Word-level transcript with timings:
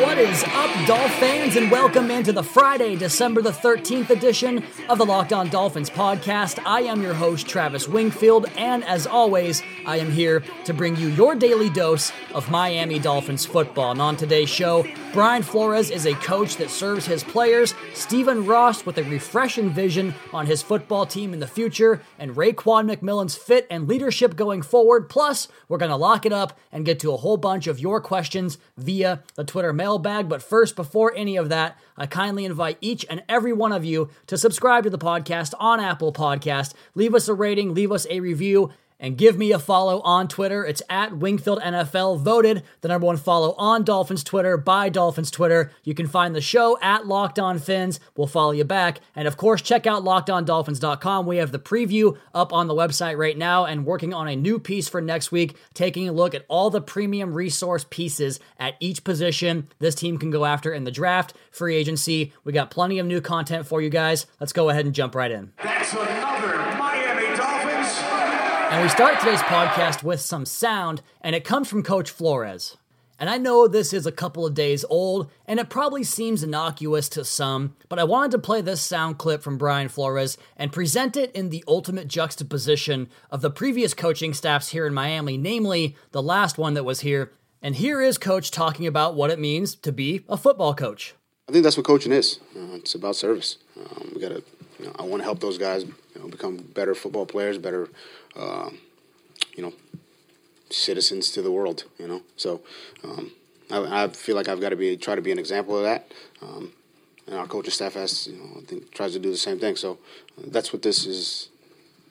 What 0.00 0.16
is 0.16 0.42
up, 0.44 0.86
Dolph 0.86 1.12
fans, 1.16 1.56
and 1.56 1.70
welcome 1.70 2.10
into 2.10 2.32
the 2.32 2.42
Friday, 2.42 2.96
December 2.96 3.42
the 3.42 3.50
13th 3.50 4.08
edition 4.08 4.64
of 4.88 4.96
the 4.96 5.04
Locked 5.04 5.34
On 5.34 5.50
Dolphins 5.50 5.90
podcast. 5.90 6.58
I 6.64 6.80
am 6.80 7.02
your 7.02 7.12
host, 7.12 7.46
Travis 7.46 7.86
Wingfield, 7.86 8.46
and 8.56 8.82
as 8.84 9.06
always, 9.06 9.62
I 9.84 9.98
am 9.98 10.10
here 10.10 10.42
to 10.64 10.72
bring 10.72 10.96
you 10.96 11.08
your 11.08 11.34
daily 11.34 11.68
dose 11.68 12.12
of 12.34 12.50
Miami 12.50 12.98
Dolphins 12.98 13.44
football. 13.44 13.90
And 13.90 14.00
on 14.00 14.16
today's 14.16 14.48
show, 14.48 14.86
Brian 15.12 15.42
Flores 15.42 15.90
is 15.90 16.06
a 16.06 16.14
coach 16.14 16.56
that 16.58 16.70
serves 16.70 17.04
his 17.04 17.24
players, 17.24 17.74
Stephen 17.94 18.46
Ross 18.46 18.86
with 18.86 18.96
a 18.96 19.02
refreshing 19.02 19.70
vision 19.70 20.14
on 20.32 20.46
his 20.46 20.62
football 20.62 21.04
team 21.04 21.34
in 21.34 21.40
the 21.40 21.48
future, 21.48 22.00
and 22.16 22.36
Raekwon 22.36 22.88
McMillan's 22.88 23.34
fit 23.34 23.66
and 23.68 23.88
leadership 23.88 24.36
going 24.36 24.62
forward. 24.62 25.08
Plus, 25.08 25.48
we're 25.68 25.78
going 25.78 25.90
to 25.90 25.96
lock 25.96 26.26
it 26.26 26.32
up 26.32 26.56
and 26.70 26.84
get 26.84 27.00
to 27.00 27.12
a 27.12 27.16
whole 27.16 27.36
bunch 27.36 27.66
of 27.66 27.80
your 27.80 28.00
questions 28.00 28.56
via 28.76 29.24
the 29.34 29.42
Twitter 29.42 29.72
mailbag. 29.72 30.28
But 30.28 30.44
first, 30.44 30.76
before 30.76 31.12
any 31.16 31.36
of 31.36 31.48
that, 31.48 31.76
I 31.96 32.06
kindly 32.06 32.44
invite 32.44 32.78
each 32.80 33.04
and 33.10 33.24
every 33.28 33.52
one 33.52 33.72
of 33.72 33.84
you 33.84 34.10
to 34.28 34.38
subscribe 34.38 34.84
to 34.84 34.90
the 34.90 34.96
podcast 34.96 35.54
on 35.58 35.80
Apple 35.80 36.12
Podcast. 36.12 36.72
Leave 36.94 37.16
us 37.16 37.26
a 37.26 37.34
rating, 37.34 37.74
leave 37.74 37.90
us 37.90 38.06
a 38.10 38.20
review 38.20 38.70
and 39.00 39.16
give 39.18 39.36
me 39.36 39.50
a 39.50 39.58
follow 39.58 40.00
on 40.02 40.28
Twitter. 40.28 40.64
It's 40.64 40.82
at 40.88 41.12
Wingfield 41.12 41.60
NFL, 41.60 42.20
voted 42.20 42.62
the 42.82 42.88
number 42.88 43.06
one 43.06 43.16
follow 43.16 43.54
on 43.54 43.82
Dolphins 43.82 44.22
Twitter 44.22 44.56
by 44.56 44.88
Dolphins 44.88 45.30
Twitter. 45.30 45.72
You 45.82 45.94
can 45.94 46.06
find 46.06 46.36
the 46.36 46.40
show 46.40 46.78
at 46.80 47.06
Locked 47.06 47.38
On 47.38 47.58
Fins. 47.58 47.98
We'll 48.16 48.26
follow 48.26 48.52
you 48.52 48.64
back. 48.64 49.00
And 49.16 49.26
of 49.26 49.36
course, 49.36 49.62
check 49.62 49.86
out 49.86 50.04
lockedondolphins.com. 50.04 51.26
We 51.26 51.38
have 51.38 51.50
the 51.50 51.58
preview 51.58 52.16
up 52.34 52.52
on 52.52 52.68
the 52.68 52.74
website 52.74 53.16
right 53.16 53.36
now 53.36 53.64
and 53.64 53.86
working 53.86 54.14
on 54.14 54.28
a 54.28 54.36
new 54.36 54.58
piece 54.58 54.88
for 54.88 55.00
next 55.00 55.32
week, 55.32 55.56
taking 55.74 56.08
a 56.08 56.12
look 56.12 56.34
at 56.34 56.44
all 56.48 56.70
the 56.70 56.80
premium 56.80 57.32
resource 57.34 57.84
pieces 57.88 58.38
at 58.58 58.74
each 58.78 59.02
position 59.02 59.68
this 59.78 59.94
team 59.94 60.18
can 60.18 60.30
go 60.30 60.44
after 60.44 60.72
in 60.72 60.84
the 60.84 60.90
draft, 60.90 61.34
free 61.50 61.74
agency. 61.76 62.32
We 62.44 62.52
got 62.52 62.70
plenty 62.70 62.98
of 62.98 63.06
new 63.06 63.20
content 63.20 63.66
for 63.66 63.80
you 63.80 63.88
guys. 63.88 64.26
Let's 64.38 64.52
go 64.52 64.68
ahead 64.68 64.84
and 64.84 64.94
jump 64.94 65.14
right 65.14 65.30
in. 65.30 65.52
That's 65.62 65.92
another 65.92 66.56
Miami 66.78 67.36
Dolphins. 67.36 68.49
And 68.70 68.84
we 68.84 68.88
start 68.88 69.18
today's 69.18 69.40
podcast 69.40 70.04
with 70.04 70.20
some 70.20 70.46
sound, 70.46 71.02
and 71.22 71.34
it 71.34 71.42
comes 71.42 71.68
from 71.68 71.82
Coach 71.82 72.08
Flores. 72.08 72.76
And 73.18 73.28
I 73.28 73.36
know 73.36 73.66
this 73.66 73.92
is 73.92 74.06
a 74.06 74.12
couple 74.12 74.46
of 74.46 74.54
days 74.54 74.84
old, 74.88 75.28
and 75.44 75.58
it 75.58 75.68
probably 75.68 76.04
seems 76.04 76.44
innocuous 76.44 77.08
to 77.08 77.24
some, 77.24 77.74
but 77.88 77.98
I 77.98 78.04
wanted 78.04 78.30
to 78.30 78.38
play 78.38 78.60
this 78.60 78.80
sound 78.80 79.18
clip 79.18 79.42
from 79.42 79.58
Brian 79.58 79.88
Flores 79.88 80.38
and 80.56 80.72
present 80.72 81.16
it 81.16 81.32
in 81.32 81.50
the 81.50 81.64
ultimate 81.66 82.06
juxtaposition 82.06 83.08
of 83.28 83.40
the 83.40 83.50
previous 83.50 83.92
coaching 83.92 84.32
staffs 84.32 84.68
here 84.68 84.86
in 84.86 84.94
Miami, 84.94 85.36
namely 85.36 85.96
the 86.12 86.22
last 86.22 86.56
one 86.56 86.74
that 86.74 86.84
was 86.84 87.00
here. 87.00 87.32
And 87.60 87.74
here 87.74 88.00
is 88.00 88.18
Coach 88.18 88.52
talking 88.52 88.86
about 88.86 89.16
what 89.16 89.30
it 89.30 89.40
means 89.40 89.74
to 89.74 89.90
be 89.90 90.24
a 90.28 90.36
football 90.36 90.74
coach. 90.74 91.14
I 91.48 91.52
think 91.52 91.64
that's 91.64 91.76
what 91.76 91.86
coaching 91.86 92.12
is. 92.12 92.38
Uh, 92.56 92.76
it's 92.76 92.94
about 92.94 93.16
service. 93.16 93.56
Um, 93.76 94.12
we 94.14 94.20
got 94.20 94.28
to. 94.28 94.44
You 94.80 94.86
know, 94.86 94.96
I 94.98 95.02
want 95.02 95.20
to 95.20 95.24
help 95.24 95.40
those 95.40 95.58
guys 95.58 95.84
you 95.84 96.20
know, 96.20 96.28
become 96.28 96.56
better 96.56 96.94
football 96.94 97.26
players, 97.26 97.58
better, 97.58 97.88
uh, 98.34 98.70
you 99.54 99.62
know, 99.62 99.74
citizens 100.70 101.30
to 101.32 101.42
the 101.42 101.52
world. 101.52 101.84
You 101.98 102.08
know, 102.08 102.22
so 102.36 102.62
um, 103.04 103.30
I, 103.70 104.04
I, 104.04 104.08
feel 104.08 104.36
like 104.36 104.48
I've 104.48 104.60
got 104.60 104.70
to 104.70 104.76
be 104.76 104.96
try 104.96 105.14
to 105.14 105.20
be 105.20 105.32
an 105.32 105.38
example 105.38 105.76
of 105.76 105.82
that. 105.82 106.10
Um, 106.40 106.72
and 107.26 107.36
our 107.36 107.46
coaching 107.46 107.72
staff 107.72 107.94
has, 107.94 108.26
you 108.26 108.38
know, 108.38 108.58
I 108.58 108.64
think 108.64 108.90
tries 108.92 109.12
to 109.12 109.18
do 109.18 109.30
the 109.30 109.36
same 109.36 109.58
thing. 109.58 109.76
So 109.76 109.98
that's 110.38 110.72
what 110.72 110.82
this 110.82 111.04
is. 111.04 111.48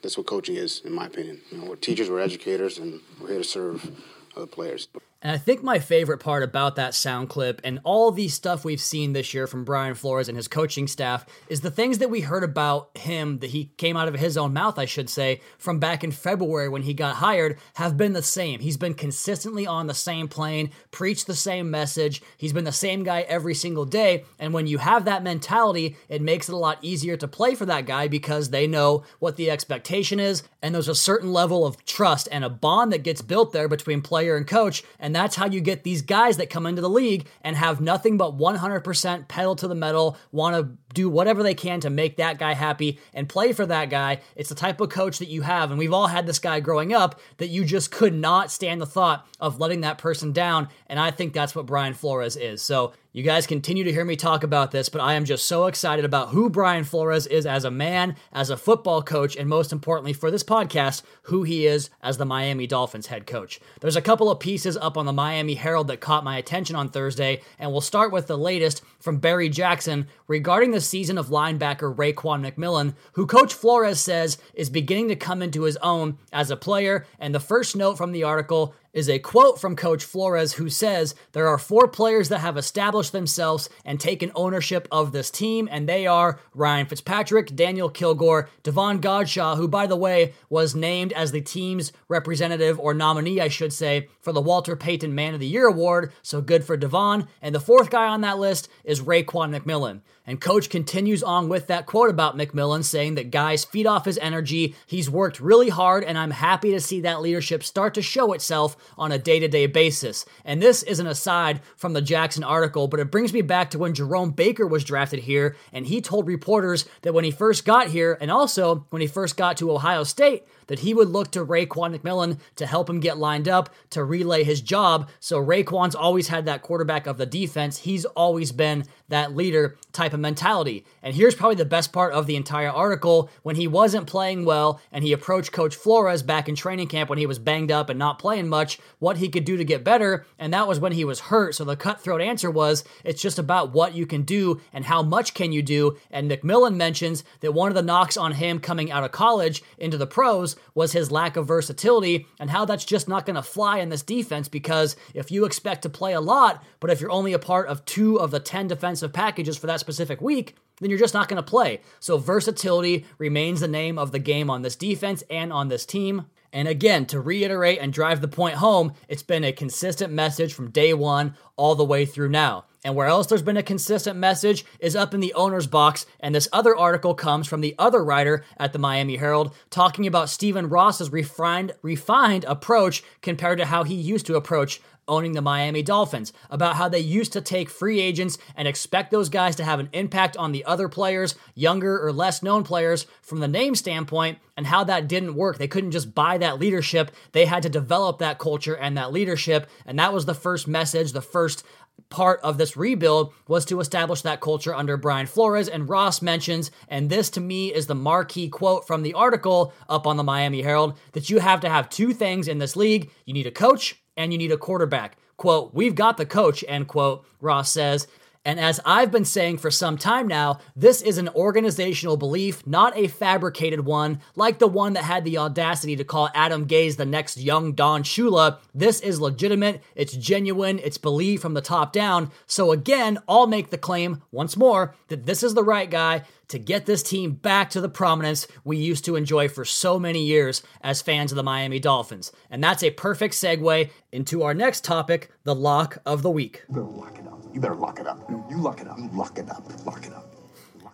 That's 0.02 0.16
what 0.16 0.26
coaching 0.26 0.56
is, 0.56 0.80
in 0.84 0.92
my 0.92 1.06
opinion. 1.06 1.40
You 1.50 1.58
know, 1.58 1.64
we're 1.64 1.76
teachers, 1.76 2.08
we're 2.08 2.20
educators, 2.20 2.78
and 2.78 3.00
we're 3.20 3.28
here 3.28 3.38
to 3.38 3.44
serve 3.44 3.90
other 4.34 4.46
players. 4.46 4.88
And 5.22 5.30
I 5.32 5.36
think 5.36 5.62
my 5.62 5.78
favorite 5.78 6.18
part 6.18 6.42
about 6.42 6.76
that 6.76 6.94
sound 6.94 7.28
clip 7.28 7.60
and 7.62 7.78
all 7.84 8.10
the 8.10 8.28
stuff 8.28 8.64
we've 8.64 8.80
seen 8.80 9.12
this 9.12 9.34
year 9.34 9.46
from 9.46 9.66
Brian 9.66 9.94
Flores 9.94 10.28
and 10.28 10.36
his 10.36 10.48
coaching 10.48 10.86
staff 10.86 11.26
is 11.48 11.60
the 11.60 11.70
things 11.70 11.98
that 11.98 12.08
we 12.08 12.22
heard 12.22 12.42
about 12.42 12.96
him 12.96 13.38
that 13.40 13.50
he 13.50 13.66
came 13.76 13.98
out 13.98 14.08
of 14.08 14.14
his 14.14 14.38
own 14.38 14.54
mouth, 14.54 14.78
I 14.78 14.86
should 14.86 15.10
say, 15.10 15.42
from 15.58 15.78
back 15.78 16.02
in 16.02 16.10
February 16.10 16.70
when 16.70 16.80
he 16.80 16.94
got 16.94 17.16
hired 17.16 17.58
have 17.74 17.98
been 17.98 18.14
the 18.14 18.22
same. 18.22 18.60
He's 18.60 18.78
been 18.78 18.94
consistently 18.94 19.66
on 19.66 19.88
the 19.88 19.94
same 19.94 20.26
plane, 20.26 20.70
preached 20.90 21.26
the 21.26 21.34
same 21.34 21.70
message. 21.70 22.22
He's 22.38 22.54
been 22.54 22.64
the 22.64 22.72
same 22.72 23.02
guy 23.02 23.20
every 23.22 23.54
single 23.54 23.84
day. 23.84 24.24
And 24.38 24.54
when 24.54 24.66
you 24.66 24.78
have 24.78 25.04
that 25.04 25.22
mentality, 25.22 25.96
it 26.08 26.22
makes 26.22 26.48
it 26.48 26.54
a 26.54 26.58
lot 26.58 26.78
easier 26.80 27.18
to 27.18 27.28
play 27.28 27.54
for 27.54 27.66
that 27.66 27.84
guy 27.84 28.08
because 28.08 28.48
they 28.48 28.66
know 28.66 29.04
what 29.18 29.36
the 29.36 29.50
expectation 29.50 30.18
is. 30.18 30.44
And 30.62 30.74
there's 30.74 30.88
a 30.88 30.94
certain 30.94 31.30
level 31.30 31.66
of 31.66 31.84
trust 31.84 32.26
and 32.32 32.42
a 32.42 32.48
bond 32.48 32.90
that 32.92 33.02
gets 33.02 33.20
built 33.20 33.52
there 33.52 33.68
between 33.68 34.00
player 34.00 34.34
and 34.36 34.46
coach. 34.46 34.82
And 34.98 35.09
that's 35.14 35.36
how 35.36 35.46
you 35.46 35.60
get 35.60 35.84
these 35.84 36.02
guys 36.02 36.36
that 36.36 36.50
come 36.50 36.66
into 36.66 36.82
the 36.82 36.90
league 36.90 37.26
and 37.42 37.56
have 37.56 37.80
nothing 37.80 38.16
but 38.16 38.36
100% 38.36 39.28
pedal 39.28 39.56
to 39.56 39.68
the 39.68 39.74
metal, 39.74 40.16
want 40.32 40.56
to 40.56 40.76
do 40.92 41.08
whatever 41.08 41.42
they 41.42 41.54
can 41.54 41.80
to 41.80 41.90
make 41.90 42.16
that 42.16 42.38
guy 42.38 42.52
happy 42.52 42.98
and 43.14 43.28
play 43.28 43.52
for 43.52 43.64
that 43.66 43.90
guy. 43.90 44.20
It's 44.36 44.48
the 44.48 44.54
type 44.54 44.80
of 44.80 44.90
coach 44.90 45.18
that 45.18 45.28
you 45.28 45.42
have. 45.42 45.70
And 45.70 45.78
we've 45.78 45.92
all 45.92 46.08
had 46.08 46.26
this 46.26 46.38
guy 46.38 46.60
growing 46.60 46.92
up 46.92 47.20
that 47.38 47.48
you 47.48 47.64
just 47.64 47.90
could 47.90 48.14
not 48.14 48.50
stand 48.50 48.80
the 48.80 48.86
thought 48.86 49.26
of 49.38 49.60
letting 49.60 49.82
that 49.82 49.98
person 49.98 50.32
down. 50.32 50.68
And 50.86 50.98
I 50.98 51.10
think 51.10 51.32
that's 51.32 51.54
what 51.54 51.66
Brian 51.66 51.94
Flores 51.94 52.36
is. 52.36 52.62
So 52.62 52.92
you 53.12 53.24
guys 53.24 53.44
continue 53.44 53.82
to 53.82 53.92
hear 53.92 54.04
me 54.04 54.14
talk 54.14 54.44
about 54.44 54.70
this, 54.70 54.88
but 54.88 55.00
I 55.00 55.14
am 55.14 55.24
just 55.24 55.44
so 55.44 55.66
excited 55.66 56.04
about 56.04 56.28
who 56.28 56.48
Brian 56.48 56.84
Flores 56.84 57.26
is 57.26 57.44
as 57.44 57.64
a 57.64 57.70
man, 57.70 58.14
as 58.32 58.50
a 58.50 58.56
football 58.56 59.02
coach, 59.02 59.34
and 59.34 59.48
most 59.48 59.72
importantly 59.72 60.12
for 60.12 60.30
this 60.30 60.44
podcast, 60.44 61.02
who 61.22 61.42
he 61.42 61.66
is 61.66 61.90
as 62.04 62.18
the 62.18 62.24
Miami 62.24 62.68
Dolphins 62.68 63.08
head 63.08 63.26
coach. 63.26 63.58
There's 63.80 63.96
a 63.96 64.00
couple 64.00 64.30
of 64.30 64.38
pieces 64.38 64.76
up 64.76 64.96
on 64.96 65.06
the 65.06 65.12
Miami 65.12 65.54
Herald 65.54 65.88
that 65.88 66.00
caught 66.00 66.22
my 66.22 66.38
attention 66.38 66.76
on 66.76 66.88
Thursday, 66.88 67.40
and 67.58 67.72
we'll 67.72 67.80
start 67.80 68.12
with 68.12 68.28
the 68.28 68.38
latest 68.38 68.80
from 69.00 69.18
Barry 69.18 69.48
Jackson 69.48 70.06
regarding 70.28 70.70
the 70.70 70.80
season 70.80 71.18
of 71.18 71.30
linebacker 71.30 71.92
Raekwon 71.92 72.48
McMillan, 72.48 72.94
who 73.14 73.26
Coach 73.26 73.52
Flores 73.52 73.98
says 73.98 74.38
is 74.54 74.70
beginning 74.70 75.08
to 75.08 75.16
come 75.16 75.42
into 75.42 75.62
his 75.62 75.76
own 75.78 76.16
as 76.32 76.52
a 76.52 76.56
player. 76.56 77.04
And 77.18 77.34
the 77.34 77.40
first 77.40 77.74
note 77.74 77.96
from 77.96 78.12
the 78.12 78.22
article 78.22 78.72
is 78.92 79.08
a 79.08 79.18
quote 79.18 79.60
from 79.60 79.76
Coach 79.76 80.04
Flores 80.04 80.54
who 80.54 80.68
says 80.68 81.14
there 81.32 81.48
are 81.48 81.58
four 81.58 81.88
players 81.88 82.28
that 82.28 82.40
have 82.40 82.56
established 82.56 83.12
themselves 83.12 83.68
and 83.84 84.00
taken 84.00 84.32
ownership 84.34 84.88
of 84.90 85.12
this 85.12 85.30
team, 85.30 85.68
and 85.70 85.88
they 85.88 86.06
are 86.06 86.40
Ryan 86.54 86.86
Fitzpatrick, 86.86 87.54
Daniel 87.54 87.88
Kilgore, 87.88 88.48
Davon 88.62 89.00
Godchaux, 89.00 89.56
who, 89.56 89.68
by 89.68 89.86
the 89.86 89.96
way, 89.96 90.34
was 90.48 90.74
named 90.74 91.12
as 91.12 91.32
the 91.32 91.40
team's 91.40 91.92
representative 92.08 92.80
or 92.80 92.94
nominee, 92.94 93.40
I 93.40 93.48
should 93.48 93.72
say, 93.72 94.08
for 94.20 94.32
the 94.32 94.40
Walter 94.40 94.76
Payton 94.76 95.14
Man 95.14 95.34
of 95.34 95.40
the 95.40 95.46
Year 95.46 95.66
award. 95.66 96.12
So 96.22 96.40
good 96.40 96.64
for 96.64 96.76
Davon. 96.76 97.28
And 97.40 97.54
the 97.54 97.60
fourth 97.60 97.90
guy 97.90 98.08
on 98.08 98.22
that 98.22 98.38
list 98.38 98.68
is 98.84 99.00
Raekwon 99.00 99.56
McMillan. 99.56 100.00
And 100.30 100.40
coach 100.40 100.70
continues 100.70 101.24
on 101.24 101.48
with 101.48 101.66
that 101.66 101.86
quote 101.86 102.08
about 102.08 102.38
McMillan 102.38 102.84
saying 102.84 103.16
that 103.16 103.32
guys 103.32 103.64
feed 103.64 103.84
off 103.84 104.04
his 104.04 104.16
energy. 104.18 104.76
He's 104.86 105.10
worked 105.10 105.40
really 105.40 105.70
hard, 105.70 106.04
and 106.04 106.16
I'm 106.16 106.30
happy 106.30 106.70
to 106.70 106.80
see 106.80 107.00
that 107.00 107.20
leadership 107.20 107.64
start 107.64 107.94
to 107.94 108.02
show 108.02 108.32
itself 108.32 108.76
on 108.96 109.10
a 109.10 109.18
day 109.18 109.40
to 109.40 109.48
day 109.48 109.66
basis. 109.66 110.24
And 110.44 110.62
this 110.62 110.84
is 110.84 111.00
an 111.00 111.08
aside 111.08 111.60
from 111.74 111.94
the 111.94 112.00
Jackson 112.00 112.44
article, 112.44 112.86
but 112.86 113.00
it 113.00 113.10
brings 113.10 113.32
me 113.32 113.42
back 113.42 113.70
to 113.70 113.80
when 113.80 113.92
Jerome 113.92 114.30
Baker 114.30 114.68
was 114.68 114.84
drafted 114.84 115.18
here, 115.18 115.56
and 115.72 115.84
he 115.84 116.00
told 116.00 116.28
reporters 116.28 116.84
that 117.02 117.12
when 117.12 117.24
he 117.24 117.32
first 117.32 117.64
got 117.64 117.88
here, 117.88 118.16
and 118.20 118.30
also 118.30 118.86
when 118.90 119.02
he 119.02 119.08
first 119.08 119.36
got 119.36 119.56
to 119.56 119.72
Ohio 119.72 120.04
State, 120.04 120.44
that 120.68 120.78
he 120.78 120.94
would 120.94 121.08
look 121.08 121.32
to 121.32 121.44
Raekwon 121.44 121.98
McMillan 121.98 122.38
to 122.54 122.64
help 122.64 122.88
him 122.88 123.00
get 123.00 123.18
lined 123.18 123.48
up 123.48 123.70
to 123.90 124.04
relay 124.04 124.44
his 124.44 124.60
job. 124.60 125.10
So 125.18 125.44
Raekwon's 125.44 125.96
always 125.96 126.28
had 126.28 126.44
that 126.44 126.62
quarterback 126.62 127.08
of 127.08 127.18
the 127.18 127.26
defense. 127.26 127.78
He's 127.78 128.04
always 128.04 128.52
been 128.52 128.84
that 129.08 129.34
leader 129.34 129.76
type 129.90 130.12
of 130.12 130.19
mentality. 130.20 130.84
And 131.02 131.14
here's 131.14 131.34
probably 131.34 131.56
the 131.56 131.64
best 131.64 131.92
part 131.92 132.12
of 132.12 132.26
the 132.26 132.36
entire 132.36 132.70
article 132.70 133.30
when 133.42 133.56
he 133.56 133.66
wasn't 133.66 134.06
playing 134.06 134.44
well 134.44 134.80
and 134.92 135.04
he 135.04 135.12
approached 135.12 135.52
Coach 135.52 135.74
Flores 135.74 136.22
back 136.22 136.48
in 136.48 136.54
training 136.54 136.88
camp 136.88 137.10
when 137.10 137.18
he 137.18 137.26
was 137.26 137.38
banged 137.38 137.70
up 137.70 137.88
and 137.88 137.98
not 137.98 138.18
playing 138.18 138.48
much, 138.48 138.78
what 138.98 139.16
he 139.16 139.28
could 139.28 139.44
do 139.44 139.56
to 139.56 139.64
get 139.64 139.84
better. 139.84 140.26
And 140.38 140.52
that 140.52 140.68
was 140.68 140.80
when 140.80 140.92
he 140.92 141.04
was 141.04 141.20
hurt. 141.20 141.54
So 141.54 141.64
the 141.64 141.76
cutthroat 141.76 142.20
answer 142.20 142.50
was 142.50 142.84
it's 143.04 143.22
just 143.22 143.38
about 143.38 143.72
what 143.72 143.94
you 143.94 144.06
can 144.06 144.22
do 144.22 144.60
and 144.72 144.84
how 144.84 145.02
much 145.02 145.34
can 145.34 145.52
you 145.52 145.62
do. 145.62 145.96
And 146.10 146.30
McMillan 146.30 146.76
mentions 146.76 147.24
that 147.40 147.52
one 147.52 147.68
of 147.68 147.74
the 147.74 147.82
knocks 147.82 148.16
on 148.16 148.32
him 148.32 148.60
coming 148.60 148.90
out 148.90 149.04
of 149.04 149.12
college 149.12 149.62
into 149.78 149.96
the 149.96 150.06
pros 150.06 150.56
was 150.74 150.92
his 150.92 151.10
lack 151.10 151.36
of 151.36 151.46
versatility 151.46 152.26
and 152.38 152.50
how 152.50 152.64
that's 152.64 152.84
just 152.84 153.08
not 153.08 153.26
going 153.26 153.36
to 153.36 153.42
fly 153.42 153.78
in 153.78 153.88
this 153.88 154.02
defense 154.02 154.48
because 154.48 154.96
if 155.14 155.30
you 155.30 155.44
expect 155.44 155.82
to 155.82 155.88
play 155.88 156.12
a 156.12 156.20
lot, 156.20 156.62
but 156.80 156.90
if 156.90 157.00
you're 157.00 157.10
only 157.10 157.32
a 157.32 157.38
part 157.38 157.68
of 157.68 157.84
two 157.84 158.18
of 158.18 158.30
the 158.30 158.40
10 158.40 158.68
defensive 158.68 159.12
packages 159.12 159.56
for 159.56 159.66
that 159.66 159.80
specific 159.80 160.09
week, 160.18 160.56
then 160.80 160.90
you're 160.90 160.98
just 160.98 161.14
not 161.14 161.28
going 161.28 161.42
to 161.42 161.48
play. 161.48 161.80
So 162.00 162.18
versatility 162.18 163.04
remains 163.18 163.60
the 163.60 163.68
name 163.68 163.98
of 163.98 164.12
the 164.12 164.18
game 164.18 164.50
on 164.50 164.62
this 164.62 164.76
defense 164.76 165.22
and 165.30 165.52
on 165.52 165.68
this 165.68 165.86
team. 165.86 166.26
And 166.52 166.66
again, 166.66 167.06
to 167.06 167.20
reiterate 167.20 167.78
and 167.80 167.92
drive 167.92 168.20
the 168.20 168.28
point 168.28 168.56
home, 168.56 168.94
it's 169.08 169.22
been 169.22 169.44
a 169.44 169.52
consistent 169.52 170.12
message 170.12 170.54
from 170.54 170.70
day 170.70 170.94
one 170.94 171.36
all 171.56 171.74
the 171.74 171.84
way 171.84 172.06
through 172.06 172.30
now. 172.30 172.64
And 172.82 172.96
where 172.96 173.08
else 173.08 173.26
there's 173.26 173.42
been 173.42 173.58
a 173.58 173.62
consistent 173.62 174.16
message 174.16 174.64
is 174.80 174.96
up 174.96 175.12
in 175.12 175.20
the 175.20 175.34
owner's 175.34 175.66
box. 175.66 176.06
And 176.18 176.34
this 176.34 176.48
other 176.52 176.74
article 176.74 177.14
comes 177.14 177.46
from 177.46 177.60
the 177.60 177.74
other 177.78 178.02
writer 178.02 178.44
at 178.56 178.72
the 178.72 178.78
Miami 178.78 179.16
Herald 179.16 179.54
talking 179.68 180.06
about 180.06 180.30
Stephen 180.30 180.68
Ross's 180.68 181.12
refined, 181.12 181.72
refined 181.82 182.44
approach 182.44 183.04
compared 183.20 183.58
to 183.58 183.66
how 183.66 183.84
he 183.84 183.94
used 183.94 184.26
to 184.26 184.36
approach 184.36 184.80
owning 185.10 185.32
the 185.32 185.42
Miami 185.42 185.82
Dolphins, 185.82 186.32
about 186.48 186.76
how 186.76 186.88
they 186.88 187.00
used 187.00 187.34
to 187.34 187.42
take 187.42 187.68
free 187.68 188.00
agents 188.00 188.38
and 188.56 188.66
expect 188.66 189.10
those 189.10 189.28
guys 189.28 189.56
to 189.56 189.64
have 189.64 189.80
an 189.80 189.90
impact 189.92 190.36
on 190.38 190.52
the 190.52 190.64
other 190.64 190.88
players, 190.88 191.34
younger 191.54 192.02
or 192.02 192.12
less 192.12 192.42
known 192.42 192.64
players, 192.64 193.06
from 193.20 193.40
the 193.40 193.48
name 193.48 193.74
standpoint, 193.74 194.38
and 194.56 194.66
how 194.66 194.84
that 194.84 195.08
didn't 195.08 195.34
work. 195.34 195.58
They 195.58 195.68
couldn't 195.68 195.90
just 195.90 196.14
buy 196.14 196.38
that 196.38 196.58
leadership, 196.58 197.10
they 197.32 197.44
had 197.44 197.62
to 197.64 197.68
develop 197.68 198.18
that 198.20 198.38
culture 198.38 198.74
and 198.74 198.96
that 198.96 199.12
leadership. 199.12 199.68
And 199.84 199.98
that 199.98 200.14
was 200.14 200.24
the 200.24 200.34
first 200.34 200.66
message, 200.68 201.12
the 201.12 201.20
first 201.20 201.64
part 202.08 202.40
of 202.42 202.58
this 202.58 202.76
rebuild 202.76 203.32
was 203.46 203.64
to 203.66 203.80
establish 203.80 204.22
that 204.22 204.40
culture 204.40 204.74
under 204.74 204.96
Brian 204.96 205.26
Flores. 205.26 205.68
And 205.68 205.88
Ross 205.88 206.22
mentions, 206.22 206.70
and 206.88 207.10
this 207.10 207.30
to 207.30 207.40
me 207.40 207.72
is 207.72 207.86
the 207.86 207.94
marquee 207.94 208.48
quote 208.48 208.86
from 208.86 209.02
the 209.02 209.14
article 209.14 209.72
up 209.88 210.06
on 210.06 210.16
the 210.16 210.24
Miami 210.24 210.62
Herald, 210.62 210.98
that 211.12 211.30
you 211.30 211.38
have 211.38 211.60
to 211.60 211.68
have 211.68 211.90
two 211.90 212.12
things 212.12 212.48
in 212.48 212.58
this 212.58 212.76
league 212.76 213.10
you 213.24 213.34
need 213.34 213.46
a 213.46 213.50
coach 213.50 213.96
and 214.20 214.32
you 214.32 214.38
need 214.38 214.52
a 214.52 214.58
quarterback. 214.58 215.16
Quote, 215.38 215.72
we've 215.72 215.94
got 215.94 216.18
the 216.18 216.26
coach, 216.26 216.62
end 216.68 216.86
quote, 216.86 217.24
Ross 217.40 217.72
says. 217.72 218.06
And 218.44 218.58
as 218.58 218.80
I've 218.86 219.10
been 219.10 219.24
saying 219.24 219.58
for 219.58 219.70
some 219.70 219.98
time 219.98 220.26
now, 220.26 220.60
this 220.74 221.02
is 221.02 221.18
an 221.18 221.28
organizational 221.30 222.16
belief, 222.16 222.66
not 222.66 222.96
a 222.96 223.06
fabricated 223.06 223.84
one, 223.84 224.20
like 224.34 224.58
the 224.58 224.66
one 224.66 224.94
that 224.94 225.04
had 225.04 225.24
the 225.24 225.38
audacity 225.38 225.94
to 225.96 226.04
call 226.04 226.30
Adam 226.34 226.66
Gase 226.66 226.96
the 226.96 227.04
next 227.04 227.38
young 227.38 227.72
Don 227.72 228.02
Shula. 228.02 228.58
This 228.74 229.00
is 229.00 229.20
legitimate, 229.20 229.82
it's 229.94 230.14
genuine, 230.14 230.78
it's 230.78 230.98
believed 230.98 231.42
from 231.42 231.52
the 231.52 231.60
top 231.60 231.92
down. 231.92 232.30
So 232.46 232.72
again, 232.72 233.18
I'll 233.28 233.46
make 233.46 233.70
the 233.70 233.78
claim 233.78 234.22
once 234.32 234.56
more 234.56 234.94
that 235.08 235.26
this 235.26 235.42
is 235.42 235.52
the 235.52 235.64
right 235.64 235.90
guy 235.90 236.22
to 236.50 236.58
get 236.58 236.86
this 236.86 237.02
team 237.02 237.32
back 237.32 237.70
to 237.70 237.80
the 237.80 237.88
prominence 237.88 238.46
we 238.64 238.76
used 238.76 239.04
to 239.06 239.16
enjoy 239.16 239.48
for 239.48 239.64
so 239.64 239.98
many 239.98 240.22
years 240.24 240.62
as 240.82 241.00
fans 241.00 241.32
of 241.32 241.36
the 241.36 241.42
Miami 241.42 241.78
Dolphins. 241.78 242.32
And 242.50 242.62
that's 242.62 242.82
a 242.82 242.90
perfect 242.90 243.34
segue 243.34 243.90
into 244.12 244.42
our 244.42 244.54
next 244.54 244.84
topic, 244.84 245.30
the 245.44 245.54
lock 245.54 245.98
of 246.04 246.22
the 246.22 246.30
week. 246.30 246.64
You 246.68 246.74
better 246.74 246.86
lock 246.86 247.18
it 247.18 247.26
up. 247.26 247.42
You 247.54 247.60
better 247.60 247.74
lock 247.74 248.00
it 248.00 248.06
up. 248.06 248.30
You 248.30 248.56
lock 248.58 248.80
it 248.80 248.88
up. 248.88 248.98
You 248.98 249.08
lock 249.12 249.38
it 249.38 249.50
up. 249.50 249.86
Lock 249.86 250.06
it 250.06 250.12
up. 250.12 250.34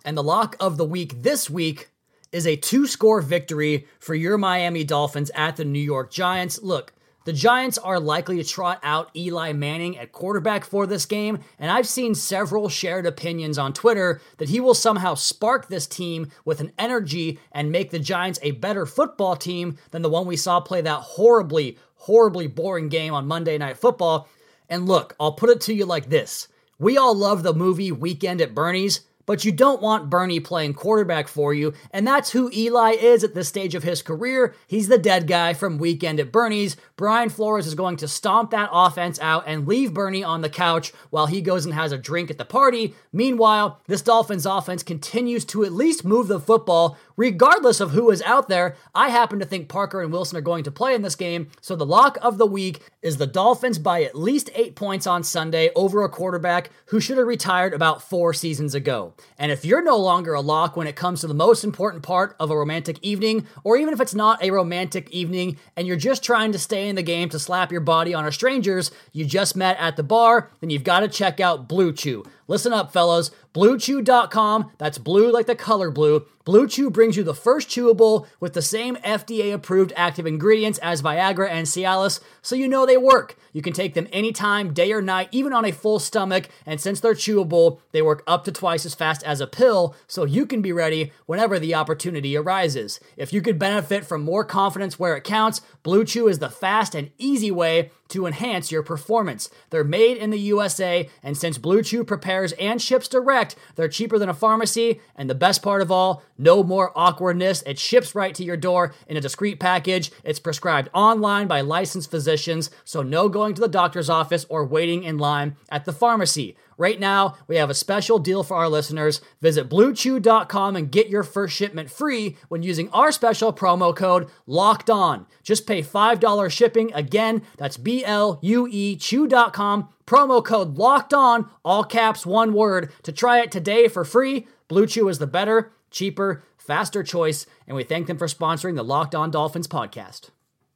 And 0.04 0.16
the 0.16 0.22
lock 0.22 0.56
of 0.60 0.76
the 0.76 0.84
week 0.84 1.22
this 1.22 1.50
week 1.50 1.90
is 2.32 2.46
a 2.46 2.56
two 2.56 2.86
score 2.86 3.20
victory 3.20 3.86
for 3.98 4.14
your 4.14 4.38
Miami 4.38 4.84
Dolphins 4.84 5.30
at 5.34 5.56
the 5.56 5.64
New 5.64 5.80
York 5.80 6.10
Giants. 6.10 6.62
Look, 6.62 6.92
the 7.26 7.32
Giants 7.32 7.76
are 7.76 7.98
likely 7.98 8.36
to 8.36 8.44
trot 8.48 8.78
out 8.84 9.10
Eli 9.16 9.52
Manning 9.52 9.98
at 9.98 10.12
quarterback 10.12 10.64
for 10.64 10.86
this 10.86 11.06
game, 11.06 11.40
and 11.58 11.72
I've 11.72 11.88
seen 11.88 12.14
several 12.14 12.68
shared 12.68 13.04
opinions 13.04 13.58
on 13.58 13.72
Twitter 13.72 14.20
that 14.38 14.48
he 14.48 14.60
will 14.60 14.74
somehow 14.74 15.14
spark 15.14 15.66
this 15.66 15.88
team 15.88 16.28
with 16.44 16.60
an 16.60 16.70
energy 16.78 17.40
and 17.50 17.72
make 17.72 17.90
the 17.90 17.98
Giants 17.98 18.38
a 18.42 18.52
better 18.52 18.86
football 18.86 19.34
team 19.34 19.76
than 19.90 20.02
the 20.02 20.08
one 20.08 20.28
we 20.28 20.36
saw 20.36 20.60
play 20.60 20.80
that 20.82 21.00
horribly, 21.00 21.76
horribly 21.96 22.46
boring 22.46 22.88
game 22.88 23.12
on 23.12 23.26
Monday 23.26 23.58
Night 23.58 23.76
Football. 23.76 24.28
And 24.68 24.86
look, 24.86 25.16
I'll 25.18 25.32
put 25.32 25.50
it 25.50 25.60
to 25.62 25.74
you 25.74 25.84
like 25.84 26.08
this. 26.08 26.46
We 26.78 26.96
all 26.96 27.16
love 27.16 27.42
the 27.42 27.52
movie 27.52 27.90
Weekend 27.90 28.40
at 28.40 28.54
Bernie's, 28.54 29.00
but 29.26 29.44
you 29.44 29.52
don't 29.52 29.82
want 29.82 30.08
Bernie 30.08 30.40
playing 30.40 30.74
quarterback 30.74 31.28
for 31.28 31.52
you, 31.52 31.74
and 31.90 32.06
that's 32.06 32.30
who 32.30 32.50
Eli 32.52 32.92
is 32.92 33.22
at 33.24 33.34
this 33.34 33.48
stage 33.48 33.74
of 33.74 33.82
his 33.82 34.02
career. 34.02 34.54
He's 34.66 34.88
the 34.88 34.98
dead 34.98 35.26
guy 35.26 35.52
from 35.52 35.78
Weekend 35.78 36.20
at 36.20 36.32
Bernie's. 36.32 36.76
Brian 36.96 37.28
Flores 37.28 37.66
is 37.66 37.74
going 37.74 37.96
to 37.98 38.08
stomp 38.08 38.50
that 38.52 38.70
offense 38.72 39.18
out 39.20 39.44
and 39.46 39.66
leave 39.68 39.92
Bernie 39.92 40.24
on 40.24 40.40
the 40.40 40.48
couch 40.48 40.92
while 41.10 41.26
he 41.26 41.40
goes 41.40 41.64
and 41.64 41.74
has 41.74 41.92
a 41.92 41.98
drink 41.98 42.30
at 42.30 42.38
the 42.38 42.44
party. 42.44 42.94
Meanwhile, 43.12 43.80
this 43.86 44.02
Dolphins 44.02 44.46
offense 44.46 44.82
continues 44.82 45.44
to 45.46 45.64
at 45.64 45.72
least 45.72 46.04
move 46.04 46.28
the 46.28 46.40
football 46.40 46.96
regardless 47.16 47.80
of 47.80 47.90
who 47.90 48.10
is 48.10 48.22
out 48.22 48.48
there. 48.48 48.76
I 48.94 49.08
happen 49.08 49.38
to 49.38 49.44
think 49.46 49.68
Parker 49.68 50.02
and 50.02 50.12
Wilson 50.12 50.38
are 50.38 50.42
going 50.42 50.64
to 50.64 50.70
play 50.70 50.94
in 50.94 51.02
this 51.02 51.16
game, 51.16 51.48
so 51.60 51.74
the 51.74 51.86
lock 51.86 52.18
of 52.22 52.38
the 52.38 52.46
week 52.46 52.80
is 53.02 53.16
the 53.16 53.26
Dolphins 53.26 53.78
by 53.78 54.02
at 54.02 54.14
least 54.14 54.50
eight 54.54 54.76
points 54.76 55.06
on 55.06 55.22
Sunday 55.22 55.70
over 55.74 56.02
a 56.02 56.08
quarterback 56.08 56.70
who 56.86 57.00
should 57.00 57.18
have 57.18 57.26
retired 57.26 57.72
about 57.72 58.02
four 58.02 58.32
seasons 58.32 58.74
ago. 58.74 59.14
And 59.38 59.52
if 59.52 59.64
you're 59.64 59.82
no 59.82 59.96
longer 59.96 60.34
a 60.34 60.40
lock 60.40 60.76
when 60.76 60.86
it 60.86 60.96
comes 60.96 61.20
to 61.20 61.26
the 61.26 61.34
most 61.34 61.64
important 61.64 62.02
part 62.02 62.36
of 62.38 62.50
a 62.50 62.56
romantic 62.56 62.98
evening, 63.02 63.46
or 63.64 63.76
even 63.76 63.92
if 63.92 64.00
it's 64.00 64.14
not 64.14 64.42
a 64.42 64.50
romantic 64.50 65.10
evening 65.10 65.58
and 65.76 65.86
you're 65.86 65.96
just 65.96 66.22
trying 66.22 66.52
to 66.52 66.58
stay 66.58 66.88
in 66.88 66.96
the 66.96 67.02
game 67.02 67.28
to 67.28 67.38
slap 67.38 67.70
your 67.72 67.80
body 67.80 68.14
on 68.14 68.26
a 68.26 68.32
stranger's 68.32 68.90
you 69.12 69.24
just 69.24 69.56
met 69.56 69.76
at 69.78 69.96
the 69.96 70.02
bar, 70.02 70.50
then 70.60 70.70
you've 70.70 70.84
got 70.84 71.00
to 71.00 71.08
check 71.08 71.40
out 71.40 71.68
Blue 71.68 71.92
Chew. 71.92 72.24
Listen 72.48 72.72
up, 72.72 72.92
fellas. 72.92 73.30
BlueChew.com, 73.54 74.72
that's 74.78 74.98
blue 74.98 75.32
like 75.32 75.46
the 75.46 75.56
color 75.56 75.90
blue. 75.90 76.26
Blue 76.44 76.68
Chew 76.68 76.90
brings 76.90 77.16
you 77.16 77.24
the 77.24 77.34
first 77.34 77.68
chewable 77.68 78.26
with 78.38 78.52
the 78.52 78.62
same 78.62 78.94
FDA 78.96 79.52
approved 79.52 79.92
active 79.96 80.26
ingredients 80.26 80.78
as 80.78 81.02
Viagra 81.02 81.48
and 81.50 81.66
Cialis, 81.66 82.20
so 82.40 82.54
you 82.54 82.68
know 82.68 82.86
they 82.86 82.96
work. 82.96 83.36
You 83.52 83.62
can 83.62 83.72
take 83.72 83.94
them 83.94 84.06
anytime, 84.12 84.72
day 84.72 84.92
or 84.92 85.02
night, 85.02 85.28
even 85.32 85.52
on 85.52 85.64
a 85.64 85.72
full 85.72 85.98
stomach, 85.98 86.48
and 86.64 86.80
since 86.80 87.00
they're 87.00 87.14
chewable, 87.14 87.80
they 87.90 88.00
work 88.00 88.22
up 88.28 88.44
to 88.44 88.52
twice 88.52 88.86
as 88.86 88.94
fast 88.94 89.24
as 89.24 89.40
a 89.40 89.46
pill, 89.48 89.96
so 90.06 90.24
you 90.24 90.46
can 90.46 90.62
be 90.62 90.70
ready 90.70 91.10
whenever 91.24 91.58
the 91.58 91.74
opportunity 91.74 92.36
arises. 92.36 93.00
If 93.16 93.32
you 93.32 93.42
could 93.42 93.58
benefit 93.58 94.04
from 94.04 94.22
more 94.22 94.44
confidence 94.44 95.00
where 95.00 95.16
it 95.16 95.24
counts, 95.24 95.62
Blue 95.82 96.04
Chew 96.04 96.28
is 96.28 96.38
the 96.38 96.50
fast 96.50 96.94
and 96.94 97.10
easy 97.18 97.50
way 97.50 97.90
to 98.08 98.26
enhance 98.26 98.70
your 98.70 98.82
performance. 98.82 99.50
They're 99.70 99.84
made 99.84 100.16
in 100.16 100.30
the 100.30 100.38
USA, 100.38 101.08
and 101.22 101.36
since 101.36 101.58
Blue 101.58 101.82
Chew 101.82 102.04
prepares 102.04 102.52
and 102.52 102.80
ships 102.80 103.08
direct, 103.08 103.56
they're 103.74 103.88
cheaper 103.88 104.18
than 104.18 104.28
a 104.28 104.34
pharmacy, 104.34 105.00
and 105.14 105.28
the 105.28 105.34
best 105.34 105.62
part 105.62 105.82
of 105.82 105.90
all, 105.90 106.22
no 106.38 106.62
more 106.62 106.92
awkwardness. 106.96 107.62
It 107.62 107.78
ships 107.78 108.14
right 108.14 108.34
to 108.34 108.44
your 108.44 108.56
door 108.56 108.94
in 109.06 109.16
a 109.16 109.20
discreet 109.20 109.60
package. 109.60 110.10
It's 110.24 110.38
prescribed 110.38 110.88
online 110.94 111.46
by 111.46 111.60
licensed 111.60 112.10
physicians, 112.10 112.70
so 112.84 113.02
no 113.02 113.28
going 113.28 113.54
to 113.54 113.60
the 113.60 113.68
doctor's 113.68 114.10
office 114.10 114.46
or 114.48 114.64
waiting 114.64 115.04
in 115.04 115.18
line 115.18 115.56
at 115.68 115.84
the 115.84 115.92
pharmacy. 115.92 116.56
Right 116.78 117.00
now, 117.00 117.36
we 117.46 117.56
have 117.56 117.70
a 117.70 117.74
special 117.74 118.18
deal 118.18 118.42
for 118.42 118.56
our 118.56 118.68
listeners. 118.68 119.20
Visit 119.40 119.68
bluechew.com 119.68 120.76
and 120.76 120.90
get 120.90 121.08
your 121.08 121.22
first 121.22 121.56
shipment 121.56 121.90
free 121.90 122.36
when 122.48 122.62
using 122.62 122.90
our 122.90 123.10
special 123.12 123.52
promo 123.52 123.96
code 123.96 124.28
LOCKED 124.46 124.90
ON. 124.90 125.26
Just 125.42 125.66
pay 125.66 125.82
$5 125.82 126.50
shipping. 126.50 126.92
Again, 126.92 127.42
that's 127.56 127.76
B 127.76 128.04
L 128.04 128.38
U 128.42 128.68
E 128.70 128.96
chew.com, 128.96 129.88
promo 130.06 130.44
code 130.44 130.76
LOCKED 130.76 131.14
ON, 131.14 131.50
all 131.64 131.84
caps, 131.84 132.26
one 132.26 132.52
word, 132.52 132.92
to 133.02 133.12
try 133.12 133.40
it 133.40 133.50
today 133.50 133.88
for 133.88 134.04
free. 134.04 134.46
Blue 134.68 134.86
Chew 134.86 135.08
is 135.08 135.18
the 135.18 135.26
better, 135.26 135.72
cheaper, 135.90 136.42
faster 136.58 137.02
choice, 137.02 137.46
and 137.66 137.76
we 137.76 137.84
thank 137.84 138.06
them 138.06 138.18
for 138.18 138.26
sponsoring 138.26 138.74
the 138.74 138.82
Locked 138.82 139.14
On 139.14 139.30
Dolphins 139.30 139.68
podcast. 139.68 140.30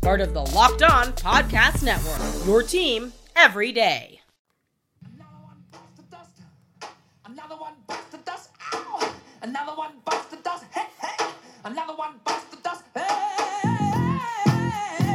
part 0.00 0.20
of 0.20 0.32
the 0.34 0.40
Locked 0.40 0.82
On 0.82 1.12
Podcast 1.12 1.82
Network. 1.82 2.46
Your 2.46 2.62
team 2.62 3.12
every 3.36 3.70
day. 3.70 4.20
Another 5.04 5.26
one 5.42 5.56
bites 5.70 5.92
the 5.96 6.02
dust. 6.10 6.40
Another 7.26 7.56
one 7.56 7.74
bites 7.86 8.06
the 8.10 8.18
dust. 8.18 8.50
Ow! 8.74 9.14
Another 9.42 9.72
one 9.72 9.92
bites 10.04 10.26
the 10.26 10.36
dust. 10.36 10.64
Hey, 10.72 10.86
hey. 11.00 11.26
Another 11.64 11.94
one 11.94 12.14
bites 12.24 12.44
the 12.44 12.56
dust. 12.56 12.84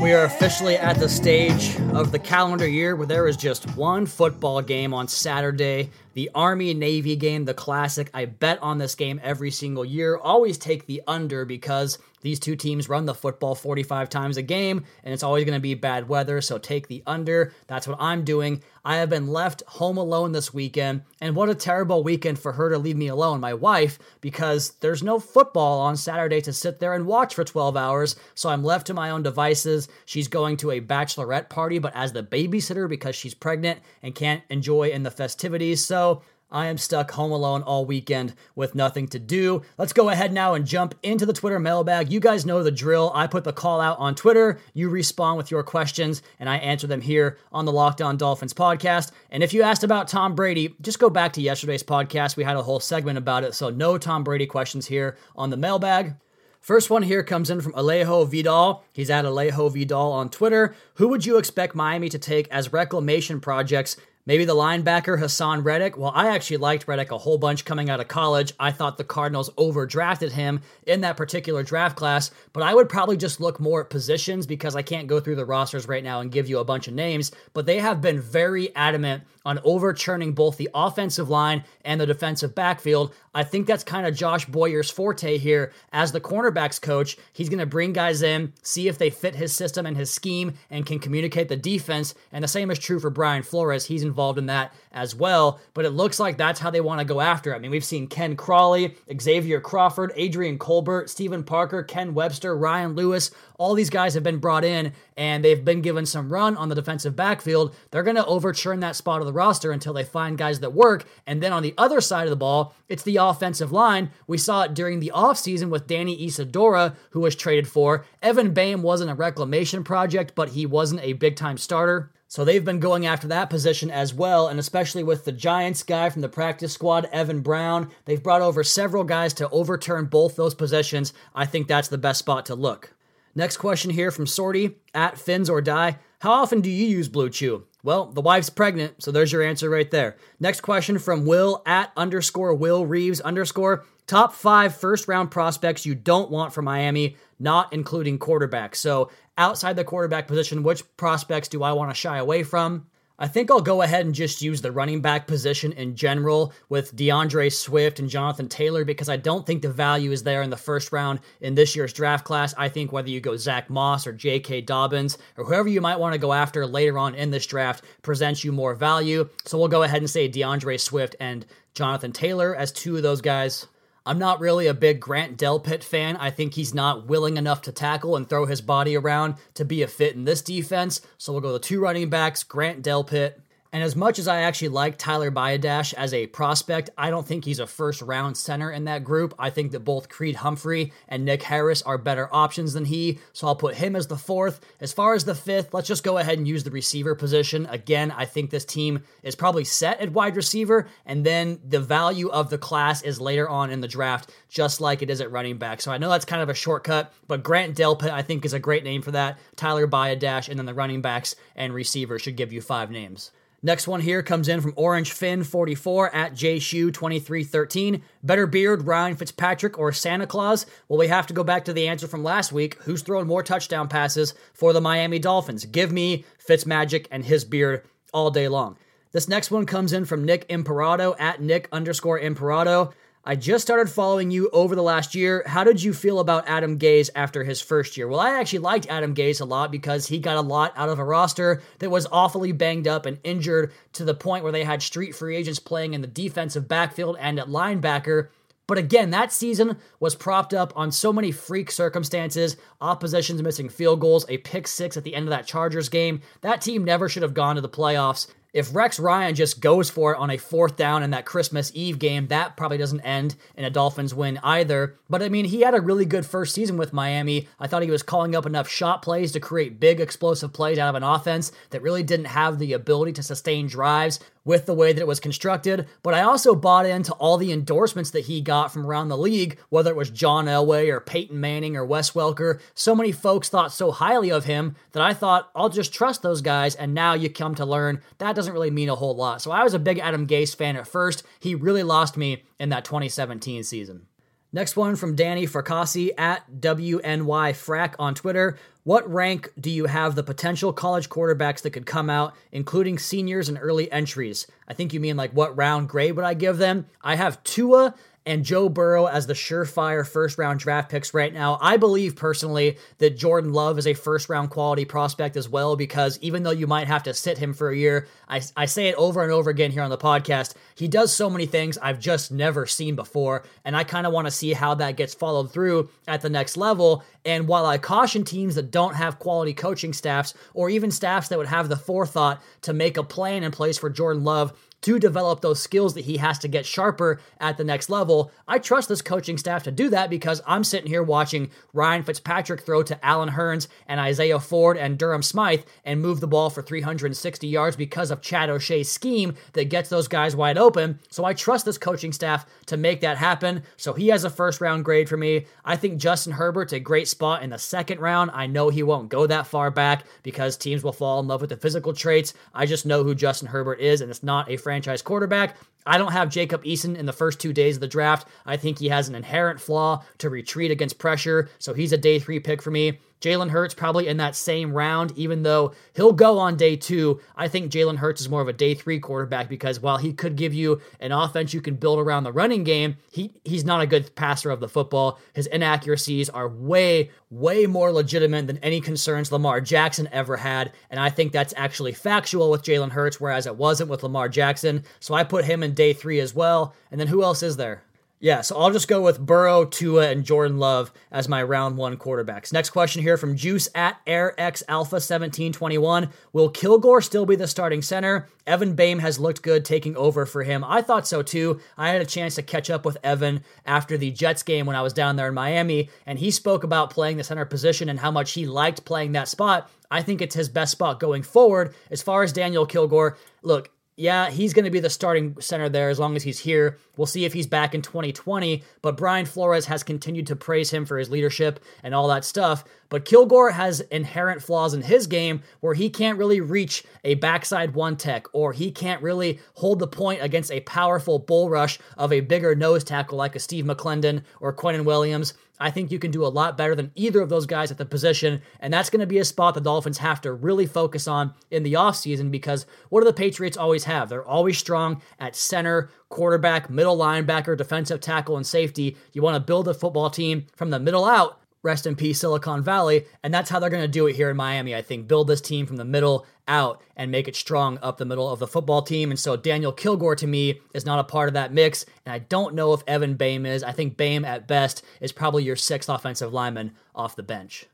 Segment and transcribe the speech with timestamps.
[0.02, 4.06] We are officially at the stage of the calendar year where there is just one
[4.06, 5.90] football game on Saturday.
[6.16, 8.10] The Army Navy game, the classic.
[8.14, 10.16] I bet on this game every single year.
[10.16, 14.84] Always take the under because these two teams run the football 45 times a game,
[15.04, 17.54] and it's always going to be bad weather, so take the under.
[17.68, 18.64] That's what I'm doing.
[18.84, 22.72] I have been left home alone this weekend, and what a terrible weekend for her
[22.72, 26.96] to leave me alone, my wife, because there's no football on Saturday to sit there
[26.96, 29.88] and watch for 12 hours, so I'm left to my own devices.
[30.06, 34.42] She's going to a bachelorette party, but as the babysitter because she's pregnant and can't
[34.50, 36.05] enjoy in the festivities, so
[36.52, 39.64] I am stuck home alone all weekend with nothing to do.
[39.78, 42.12] Let's go ahead now and jump into the Twitter mailbag.
[42.12, 43.12] You guys know the drill.
[43.14, 44.60] I put the call out on Twitter.
[44.74, 48.54] You respond with your questions, and I answer them here on the Locked On Dolphins
[48.54, 49.12] podcast.
[49.32, 52.38] And if you asked about Tom Brady, just go back to yesterday's podcast.
[52.38, 53.54] We had a whole segment about it.
[53.54, 56.16] So, no Tom Brady questions here on the mailbag.
[56.62, 58.84] First one here comes in from Alejo Vidal.
[58.94, 60.76] He's at Alejo Vidal on Twitter.
[60.96, 63.98] Who would you expect Miami to take as reclamation projects
[64.28, 65.98] Maybe the linebacker Haason Reddick.
[65.98, 68.54] Well, I actually liked Reddick a whole bunch coming out of college.
[68.60, 73.18] I thought the Cardinals overdrafted him in that particular draft class, but I would probably
[73.18, 76.32] just look more at positions because I can't go through the rosters right now and
[76.32, 80.58] give you a bunch of names, but they have been very adamant on overturning both
[80.58, 83.14] the offensive line and the defensive backfield.
[83.36, 87.16] I think that's kind of Josh Boyer's forte here as the cornerbacks coach.
[87.32, 90.54] He's going to bring guys in, see if they fit his system and his scheme
[90.72, 92.16] and can communicate the defense.
[92.32, 93.86] And the same is true for Brian Flores.
[93.86, 95.60] He's involved in that as well.
[95.74, 97.54] But it looks like that's how they want to go after.
[97.54, 102.96] I mean, we've seen Ken Crawley, Xavier Crawford, Adrian Colbert, Steven Parker, Ken Webster, Ryan
[102.96, 103.32] Lewis.
[103.58, 106.76] All these guys have been brought in and they've been given some run on the
[106.76, 107.76] defensive backfield.
[107.92, 111.06] They're going to overturn that spot of the roster until they find guys that work.
[111.28, 114.12] And then on the other side of the ball, it's the offensive line.
[114.28, 118.06] We saw it during the offseason with Danny Isidora, who was traded for.
[118.22, 122.12] Evan Boehm wasn't a reclamation project, but he wasn't a big time starter.
[122.36, 126.10] So they've been going after that position as well, and especially with the Giants guy
[126.10, 127.92] from the practice squad, Evan Brown.
[128.04, 131.14] They've brought over several guys to overturn both those positions.
[131.34, 132.94] I think that's the best spot to look.
[133.36, 135.98] Next question here from Sorty at Fins or Die.
[136.20, 137.68] How often do you use Blue Chew?
[137.84, 140.18] Well, the wife's pregnant, so there's your answer right there.
[140.38, 143.86] Next question from Will at underscore Will Reeves underscore.
[144.08, 148.76] Top five first round prospects you don't want for Miami, not including quarterbacks.
[148.76, 152.86] So outside the quarterback position, which prospects do I want to shy away from?
[153.18, 156.94] I think I'll go ahead and just use the running back position in general with
[156.96, 160.58] D'Andre Swift and Jonathan Taylor because I don't think the value is there in the
[160.58, 162.54] first round in this year's draft class.
[162.58, 164.62] I think whether you go Zach Moss or J.K.
[164.62, 168.44] Dobbins or whoever you might want to go after later on in this draft presents
[168.44, 169.30] you more value.
[169.46, 173.22] So we'll go ahead and say D'Andre Swift and Jonathan Taylor as two of those
[173.22, 173.66] guys.
[174.06, 176.16] I'm not really a big Grant Delpit fan.
[176.18, 179.82] I think he's not willing enough to tackle and throw his body around to be
[179.82, 181.02] a fit in this defense.
[181.18, 183.42] So we'll go the two running backs, Grant Delpit
[183.76, 187.44] and as much as I actually like Tyler Biadasz as a prospect, I don't think
[187.44, 189.34] he's a first round center in that group.
[189.38, 193.48] I think that both Creed Humphrey and Nick Harris are better options than he, so
[193.48, 194.62] I'll put him as the fourth.
[194.80, 197.66] As far as the fifth, let's just go ahead and use the receiver position.
[197.66, 202.30] Again, I think this team is probably set at wide receiver, and then the value
[202.30, 205.58] of the class is later on in the draft, just like it is at running
[205.58, 205.82] back.
[205.82, 208.58] So I know that's kind of a shortcut, but Grant Delpit, I think, is a
[208.58, 209.38] great name for that.
[209.58, 213.32] Tyler Biadasz, and then the running backs and receivers should give you five names.
[213.66, 218.04] Next one here comes in from Orange Finn 44 at JShoe 2313.
[218.22, 220.68] Better beard, Ryan Fitzpatrick or Santa Claus?
[220.88, 222.76] Well, we have to go back to the answer from last week.
[222.84, 225.66] Who's throwing more touchdown passes for the Miami Dolphins?
[225.66, 227.82] Give me Fitzmagic and his beard
[228.14, 228.78] all day long.
[229.14, 232.94] This next one comes in from Nick Imperato at Nick underscore Imperato.
[233.28, 235.44] I just started following you over the last year.
[235.48, 238.08] How did you feel about Adam Gase after his first year?
[238.08, 241.00] Well, I actually liked Adam Gase a lot because he got a lot out of
[241.00, 244.84] a roster that was awfully banged up and injured to the point where they had
[244.84, 248.28] street free agents playing in the defensive backfield and at linebacker.
[248.68, 254.02] But again, that season was propped up on so many freak circumstances, oppositions missing field
[254.02, 256.22] goals, a pick six at the end of that Chargers game.
[256.42, 258.28] That team never should have gone to the playoffs.
[258.56, 262.00] If Rex Ryan just goes for it on a fourth down in that Christmas Eve
[262.00, 264.96] game, that probably doesn't end in a Dolphins win either.
[265.10, 267.50] But I mean, he had a really good first season with Miami.
[267.60, 270.88] I thought he was calling up enough shot plays to create big explosive plays out
[270.88, 274.94] of an offense that really didn't have the ability to sustain drives with the way
[274.94, 278.72] that it was constructed, but I also bought into all the endorsements that he got
[278.72, 282.60] from around the league, whether it was John Elway or Peyton Manning or Wes Welker.
[282.76, 286.42] So many folks thought so highly of him that I thought, I'll just trust those
[286.42, 289.42] guys, and now you come to learn that doesn't really mean a whole lot.
[289.42, 291.24] So I was a big Adam Gase fan at first.
[291.40, 294.08] He really lost me in that 2017 season.
[294.56, 298.58] Next one from Danny Fracassi at WNYFrac on Twitter.
[298.84, 303.50] What rank do you have the potential college quarterbacks that could come out, including seniors
[303.50, 304.48] and early entries?
[304.68, 306.86] I think you mean like what round grade would I give them?
[307.02, 307.96] I have Tua
[308.26, 311.58] and Joe Burrow as the surefire first round draft picks right now.
[311.62, 316.18] I believe personally that Jordan Love is a first round quality prospect as well, because
[316.22, 318.96] even though you might have to sit him for a year, I, I say it
[318.96, 320.56] over and over again here on the podcast.
[320.76, 324.28] He does so many things I've just never seen before, and I kind of want
[324.28, 327.04] to see how that gets followed through at the next level.
[327.24, 331.38] And while I caution teams that don't have quality coaching staffs or even staffs that
[331.38, 335.42] would have the forethought to make a plan in place for Jordan Love to develop
[335.42, 338.32] those skills that he has to get sharper at the next level.
[338.48, 342.62] I trust this coaching staff to do that because I'm sitting here watching Ryan Fitzpatrick
[342.62, 346.62] throw to Allen Hurns and Isaiah Ford and Durham Smythe and move the ball for
[346.62, 351.00] 360 yards because of Chad O'Shea's scheme that gets those guys wide open.
[351.10, 353.64] So I trust this coaching staff to make that happen.
[353.78, 355.46] So he has a first round grade for me.
[355.64, 358.32] I think Justin Herbert's a great spot in the second round.
[358.34, 361.50] I know he won't go that far back because teams will fall in love with
[361.50, 362.34] the physical traits.
[362.54, 365.56] I just know who Justin Herbert is, and it's not a franchise quarterback.
[365.86, 368.28] I don't have Jacob Eason in the first two days of the draft.
[368.46, 372.20] I think he has an inherent flaw to retreat against pressure, so he's a day
[372.20, 373.00] three pick for me.
[373.22, 377.22] Jalen Hurts probably in that same round, even though he'll go on day two.
[377.36, 380.36] I think Jalen Hurts is more of a day three quarterback because while he could
[380.36, 383.88] give you an offense you can build around the running game, he he's not a
[383.88, 385.20] good passer of the football.
[385.34, 390.74] His inaccuracies are way, way more legitimate than any concerns Lamar Jackson ever had.
[390.90, 394.84] And I think that's actually factual with Jalen Hurts, whereas it wasn't with Lamar Jackson.
[395.00, 396.74] So I put him in day three as well.
[396.90, 397.84] And then who else is there?
[398.22, 401.98] Yeah, so I'll just go with Burrow, Tua, and Jordan Love as my round one
[401.98, 402.54] quarterbacks.
[402.54, 406.10] Next question here from Juice at AirX Alpha 1721.
[406.32, 408.30] Will Kilgore still be the starting center?
[408.48, 410.64] Evan Boehm has looked good taking over for him.
[410.64, 411.60] I thought so too.
[411.78, 414.82] I had a chance to catch up with Evan after the Jets game when I
[414.82, 418.12] was down there in Miami, and he spoke about playing the center position and how
[418.12, 419.70] much he liked playing that spot.
[419.92, 421.76] I think it's his best spot going forward.
[421.92, 425.90] As far as Daniel Kilgore, look, yeah, he's going to be the starting center there
[425.90, 426.78] as long as he's here.
[426.98, 428.62] We'll see if he's back in 2020.
[428.82, 432.66] But Brian Flores has continued to praise him for his leadership and all that stuff.
[432.90, 437.74] But Kilgore has inherent flaws in his game where he can't really reach a backside
[437.74, 442.12] one tech or he can't really hold the point against a powerful bull rush of
[442.12, 445.34] a bigger nose tackle like a Steve McLendon or Quinnen Williams.
[445.60, 447.86] I think you can do a lot better than either of those guys at the
[447.86, 451.34] position, and that's going to be a spot the Dolphins have to really focus on
[451.52, 454.10] in the offseason because what do the Patriots always have?
[454.10, 458.98] They're always strong at center, quarterback, middle linebacker, defensive tackle, and safety.
[459.14, 462.64] You want to build a football team from the middle out rest in peace Silicon
[462.64, 464.74] Valley, and that's how they're going to do it here in Miami.
[464.74, 468.06] I think build this team from the middle out and make it strong up the
[468.06, 469.10] middle of the football team.
[469.10, 472.20] And so Daniel Kilgore to me is not a part of that mix, and I
[472.20, 473.64] don't know if Evan Boehm is.
[473.64, 477.66] I think Boehm at best is probably your sixth offensive lineman off the bench.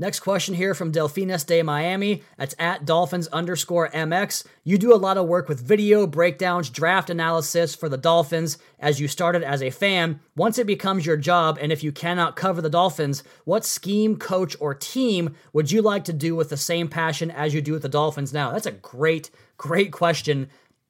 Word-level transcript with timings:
Next 0.00 0.20
question 0.20 0.54
here 0.54 0.74
from 0.74 0.92
Delfines 0.92 1.44
de 1.44 1.60
Miami. 1.60 2.22
That's 2.36 2.54
at 2.56 2.84
Dolphins 2.84 3.26
underscore 3.28 3.88
MX. 3.88 4.44
You 4.62 4.78
do 4.78 4.94
a 4.94 4.96
lot 4.96 5.16
of 5.16 5.26
work 5.26 5.48
with 5.48 5.60
video 5.60 6.06
breakdowns, 6.06 6.70
draft 6.70 7.10
analysis 7.10 7.74
for 7.74 7.88
the 7.88 7.96
Dolphins 7.96 8.58
as 8.78 9.00
you 9.00 9.08
started 9.08 9.42
as 9.42 9.60
a 9.60 9.70
fan. 9.70 10.20
Once 10.36 10.56
it 10.56 10.68
becomes 10.68 11.04
your 11.04 11.16
job, 11.16 11.58
and 11.60 11.72
if 11.72 11.82
you 11.82 11.90
cannot 11.90 12.36
cover 12.36 12.62
the 12.62 12.70
Dolphins, 12.70 13.24
what 13.44 13.64
scheme, 13.64 14.16
coach, 14.16 14.54
or 14.60 14.72
team 14.72 15.34
would 15.52 15.72
you 15.72 15.82
like 15.82 16.04
to 16.04 16.12
do 16.12 16.36
with 16.36 16.50
the 16.50 16.56
same 16.56 16.86
passion 16.86 17.32
as 17.32 17.52
you 17.52 17.60
do 17.60 17.72
with 17.72 17.82
the 17.82 17.88
Dolphins 17.88 18.32
now? 18.32 18.52
That's 18.52 18.66
a 18.66 18.70
great, 18.70 19.30
great 19.56 19.90
question 19.90 20.48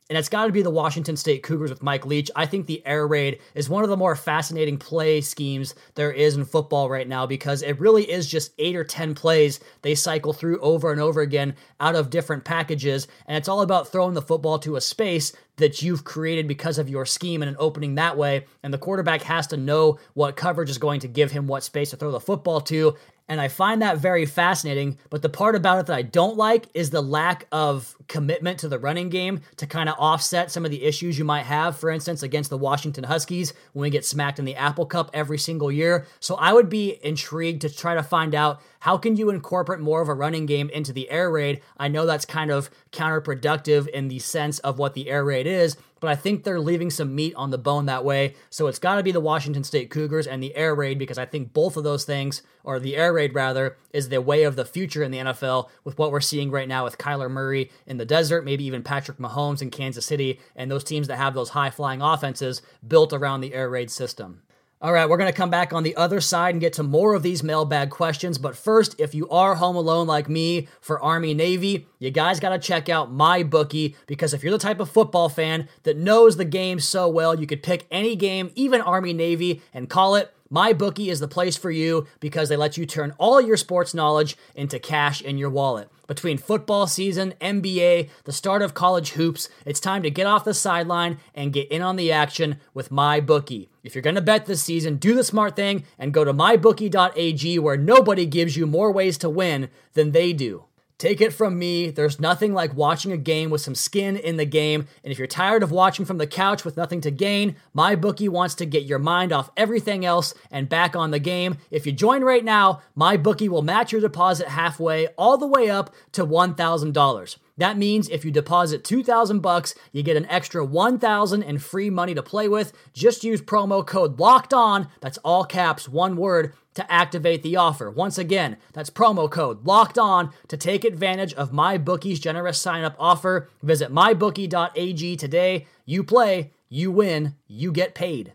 and 0.08 0.16
it's 0.16 0.28
got 0.28 0.46
to 0.46 0.52
be 0.52 0.62
the 0.62 0.70
Washington 0.70 1.16
State 1.16 1.42
Cougars 1.42 1.70
with 1.70 1.82
Mike 1.82 2.06
Leach. 2.06 2.30
I 2.34 2.46
think 2.46 2.66
the 2.66 2.84
air 2.86 3.06
raid 3.06 3.40
is 3.54 3.68
one 3.68 3.84
of 3.84 3.90
the 3.90 3.96
more 3.96 4.16
fascinating 4.16 4.78
play 4.78 5.20
schemes 5.20 5.74
there 5.96 6.12
is 6.12 6.36
in 6.36 6.44
football 6.44 6.88
right 6.88 7.06
now 7.06 7.26
because 7.26 7.62
it 7.62 7.78
really 7.78 8.10
is 8.10 8.26
just 8.26 8.52
eight 8.58 8.74
or 8.74 8.84
10 8.84 9.14
plays 9.14 9.60
they 9.82 9.94
cycle 9.94 10.32
through 10.32 10.60
over 10.60 10.92
and 10.92 11.00
over 11.00 11.20
again 11.20 11.54
out 11.80 11.94
of 11.94 12.10
different 12.10 12.44
packages. 12.44 13.06
And 13.26 13.36
it's 13.36 13.48
all 13.48 13.60
about 13.60 13.88
throwing 13.88 14.14
the 14.14 14.22
football 14.22 14.58
to 14.60 14.76
a 14.76 14.80
space 14.80 15.32
that 15.58 15.82
you've 15.82 16.04
created 16.04 16.48
because 16.48 16.78
of 16.78 16.88
your 16.88 17.06
scheme 17.06 17.42
and 17.42 17.48
an 17.48 17.56
opening 17.58 17.96
that 17.96 18.16
way. 18.16 18.46
And 18.62 18.72
the 18.72 18.78
quarterback 18.78 19.22
has 19.22 19.46
to 19.48 19.56
know 19.56 19.98
what 20.14 20.36
coverage 20.36 20.70
is 20.70 20.78
going 20.78 21.00
to 21.00 21.08
give 21.08 21.30
him 21.30 21.46
what 21.46 21.62
space 21.62 21.90
to 21.90 21.96
throw 21.96 22.10
the 22.10 22.20
football 22.20 22.60
to 22.62 22.96
and 23.28 23.40
I 23.40 23.48
find 23.48 23.82
that 23.82 23.98
very 23.98 24.24
fascinating. 24.24 24.98
But 25.10 25.20
the 25.20 25.28
part 25.28 25.54
about 25.54 25.78
it 25.78 25.86
that 25.86 25.96
I 25.96 26.02
don't 26.02 26.36
like 26.36 26.66
is 26.72 26.90
the 26.90 27.02
lack 27.02 27.46
of 27.52 27.94
commitment 28.08 28.60
to 28.60 28.68
the 28.68 28.78
running 28.78 29.10
game 29.10 29.42
to 29.56 29.66
kind 29.66 29.88
of 29.88 29.96
offset 29.98 30.50
some 30.50 30.64
of 30.64 30.70
the 30.70 30.82
issues 30.82 31.18
you 31.18 31.24
might 31.24 31.44
have, 31.44 31.78
for 31.78 31.90
instance, 31.90 32.22
against 32.22 32.48
the 32.48 32.56
Washington 32.56 33.04
Huskies 33.04 33.52
when 33.74 33.82
we 33.82 33.90
get 33.90 34.06
smacked 34.06 34.38
in 34.38 34.46
the 34.46 34.56
Apple 34.56 34.86
Cup 34.86 35.10
every 35.12 35.38
single 35.38 35.70
year. 35.70 36.06
So 36.20 36.36
I 36.36 36.54
would 36.54 36.70
be 36.70 36.98
intrigued 37.04 37.60
to 37.62 37.74
try 37.74 37.94
to 37.94 38.02
find 38.02 38.34
out 38.34 38.62
how 38.80 38.96
can 38.96 39.16
you 39.16 39.30
incorporate 39.30 39.80
more 39.80 40.00
of 40.00 40.08
a 40.08 40.14
running 40.14 40.46
game 40.46 40.70
into 40.70 40.92
the 40.92 41.10
air 41.10 41.30
raid. 41.30 41.60
I 41.76 41.88
know 41.88 42.06
that's 42.06 42.24
kind 42.24 42.50
of 42.50 42.70
counterproductive 42.92 43.88
in 43.88 44.08
the 44.08 44.18
sense 44.18 44.58
of 44.60 44.78
what 44.78 44.94
the 44.94 45.10
air 45.10 45.24
raid 45.24 45.46
is, 45.46 45.76
but 46.00 46.10
I 46.10 46.14
think 46.14 46.44
they're 46.44 46.60
leaving 46.60 46.90
some 46.90 47.14
meat 47.14 47.34
on 47.34 47.50
the 47.50 47.58
bone 47.58 47.86
that 47.86 48.04
way. 48.04 48.34
So 48.50 48.66
it's 48.66 48.78
got 48.78 48.96
to 48.96 49.02
be 49.02 49.12
the 49.12 49.20
Washington 49.20 49.64
State 49.64 49.90
Cougars 49.90 50.26
and 50.26 50.42
the 50.42 50.54
air 50.54 50.74
raid 50.74 50.98
because 50.98 51.18
I 51.18 51.26
think 51.26 51.52
both 51.52 51.76
of 51.76 51.84
those 51.84 52.04
things, 52.04 52.42
or 52.62 52.78
the 52.78 52.96
air 52.96 53.12
raid 53.12 53.34
rather, 53.34 53.76
is 53.92 54.08
the 54.08 54.22
way 54.22 54.44
of 54.44 54.56
the 54.56 54.64
future 54.64 55.02
in 55.02 55.10
the 55.10 55.18
NFL 55.18 55.68
with 55.84 55.98
what 55.98 56.12
we're 56.12 56.20
seeing 56.20 56.50
right 56.50 56.68
now 56.68 56.84
with 56.84 56.98
Kyler 56.98 57.30
Murray 57.30 57.70
in 57.86 57.96
the 57.96 58.04
desert, 58.04 58.44
maybe 58.44 58.64
even 58.64 58.82
Patrick 58.82 59.18
Mahomes 59.18 59.62
in 59.62 59.70
Kansas 59.70 60.06
City, 60.06 60.40
and 60.54 60.70
those 60.70 60.84
teams 60.84 61.08
that 61.08 61.16
have 61.16 61.34
those 61.34 61.50
high 61.50 61.70
flying 61.70 62.02
offenses 62.02 62.62
built 62.86 63.12
around 63.12 63.40
the 63.40 63.54
air 63.54 63.68
raid 63.68 63.90
system. 63.90 64.42
All 64.80 64.92
right, 64.92 65.08
we're 65.08 65.16
going 65.16 65.30
to 65.30 65.36
come 65.36 65.50
back 65.50 65.72
on 65.72 65.82
the 65.82 65.96
other 65.96 66.20
side 66.20 66.54
and 66.54 66.60
get 66.60 66.74
to 66.74 66.84
more 66.84 67.14
of 67.14 67.24
these 67.24 67.42
mailbag 67.42 67.90
questions. 67.90 68.38
But 68.38 68.56
first, 68.56 68.94
if 69.00 69.12
you 69.12 69.28
are 69.28 69.56
home 69.56 69.74
alone 69.74 70.06
like 70.06 70.28
me 70.28 70.68
for 70.80 71.00
Army 71.00 71.34
Navy, 71.34 71.88
you 71.98 72.12
guys 72.12 72.38
got 72.38 72.50
to 72.50 72.60
check 72.60 72.88
out 72.88 73.12
MyBookie 73.12 73.96
because 74.06 74.32
if 74.32 74.44
you're 74.44 74.52
the 74.52 74.58
type 74.58 74.78
of 74.78 74.88
football 74.88 75.28
fan 75.28 75.68
that 75.82 75.96
knows 75.96 76.36
the 76.36 76.44
game 76.44 76.78
so 76.78 77.08
well, 77.08 77.40
you 77.40 77.44
could 77.44 77.60
pick 77.60 77.88
any 77.90 78.14
game, 78.14 78.52
even 78.54 78.80
Army 78.80 79.12
Navy, 79.12 79.62
and 79.74 79.90
call 79.90 80.14
it 80.14 80.32
MyBookie 80.52 81.10
is 81.10 81.20
the 81.20 81.28
place 81.28 81.56
for 81.56 81.70
you 81.70 82.06
because 82.20 82.48
they 82.48 82.56
let 82.56 82.78
you 82.78 82.86
turn 82.86 83.14
all 83.18 83.40
your 83.40 83.56
sports 83.56 83.92
knowledge 83.92 84.36
into 84.54 84.78
cash 84.78 85.20
in 85.20 85.36
your 85.36 85.50
wallet. 85.50 85.90
Between 86.06 86.38
football 86.38 86.86
season, 86.86 87.34
NBA, 87.38 88.08
the 88.24 88.32
start 88.32 88.62
of 88.62 88.72
college 88.72 89.10
hoops, 89.10 89.50
it's 89.66 89.78
time 89.78 90.02
to 90.02 90.10
get 90.10 90.26
off 90.26 90.44
the 90.44 90.54
sideline 90.54 91.18
and 91.34 91.52
get 91.52 91.70
in 91.70 91.82
on 91.82 91.96
the 91.96 92.10
action 92.10 92.58
with 92.72 92.88
MyBookie. 92.88 93.68
If 93.84 93.94
you're 93.94 94.00
going 94.00 94.14
to 94.14 94.22
bet 94.22 94.46
this 94.46 94.62
season, 94.62 94.96
do 94.96 95.14
the 95.14 95.22
smart 95.22 95.54
thing 95.54 95.84
and 95.98 96.14
go 96.14 96.24
to 96.24 96.32
mybookie.ag 96.32 97.58
where 97.58 97.76
nobody 97.76 98.24
gives 98.24 98.56
you 98.56 98.66
more 98.66 98.90
ways 98.90 99.18
to 99.18 99.28
win 99.28 99.68
than 99.92 100.12
they 100.12 100.32
do. 100.32 100.64
Take 100.98 101.20
it 101.20 101.32
from 101.32 101.56
me, 101.56 101.90
there's 101.90 102.18
nothing 102.18 102.52
like 102.52 102.74
watching 102.74 103.12
a 103.12 103.16
game 103.16 103.50
with 103.50 103.60
some 103.60 103.76
skin 103.76 104.16
in 104.16 104.36
the 104.36 104.44
game. 104.44 104.88
And 105.04 105.12
if 105.12 105.18
you're 105.18 105.28
tired 105.28 105.62
of 105.62 105.70
watching 105.70 106.04
from 106.04 106.18
the 106.18 106.26
couch 106.26 106.64
with 106.64 106.76
nothing 106.76 107.00
to 107.02 107.12
gain, 107.12 107.54
MyBookie 107.76 108.28
wants 108.28 108.56
to 108.56 108.66
get 108.66 108.82
your 108.82 108.98
mind 108.98 109.32
off 109.32 109.48
everything 109.56 110.04
else 110.04 110.34
and 110.50 110.68
back 110.68 110.96
on 110.96 111.12
the 111.12 111.20
game. 111.20 111.58
If 111.70 111.86
you 111.86 111.92
join 111.92 112.24
right 112.24 112.44
now, 112.44 112.82
MyBookie 112.98 113.48
will 113.48 113.62
match 113.62 113.92
your 113.92 114.00
deposit 114.00 114.48
halfway, 114.48 115.06
all 115.16 115.38
the 115.38 115.46
way 115.46 115.70
up 115.70 115.94
to 116.12 116.26
$1,000. 116.26 117.36
That 117.58 117.76
means 117.76 118.08
if 118.08 118.24
you 118.24 118.30
deposit 118.30 118.84
2000 118.84 119.40
bucks, 119.40 119.74
you 119.92 120.02
get 120.02 120.16
an 120.16 120.26
extra 120.26 120.64
1000 120.64 121.42
in 121.42 121.58
free 121.58 121.90
money 121.90 122.14
to 122.14 122.22
play 122.22 122.48
with. 122.48 122.72
Just 122.94 123.24
use 123.24 123.42
promo 123.42 123.86
code 123.86 124.18
LOCKED 124.18 124.54
ON, 124.54 124.88
that's 125.00 125.18
all 125.18 125.44
caps, 125.44 125.88
one 125.88 126.16
word, 126.16 126.54
to 126.74 126.90
activate 126.90 127.42
the 127.42 127.56
offer. 127.56 127.90
Once 127.90 128.16
again, 128.16 128.56
that's 128.72 128.90
promo 128.90 129.28
code 129.28 129.66
LOCKED 129.66 129.98
ON 129.98 130.32
to 130.46 130.56
take 130.56 130.84
advantage 130.84 131.34
of 131.34 131.50
MyBookie's 131.50 132.20
generous 132.20 132.60
sign 132.60 132.84
up 132.84 132.94
offer. 132.98 133.48
Visit 133.62 133.92
mybookie.ag 133.92 135.16
today. 135.16 135.66
You 135.84 136.04
play, 136.04 136.52
you 136.68 136.92
win, 136.92 137.34
you 137.48 137.72
get 137.72 137.94
paid. 137.96 138.34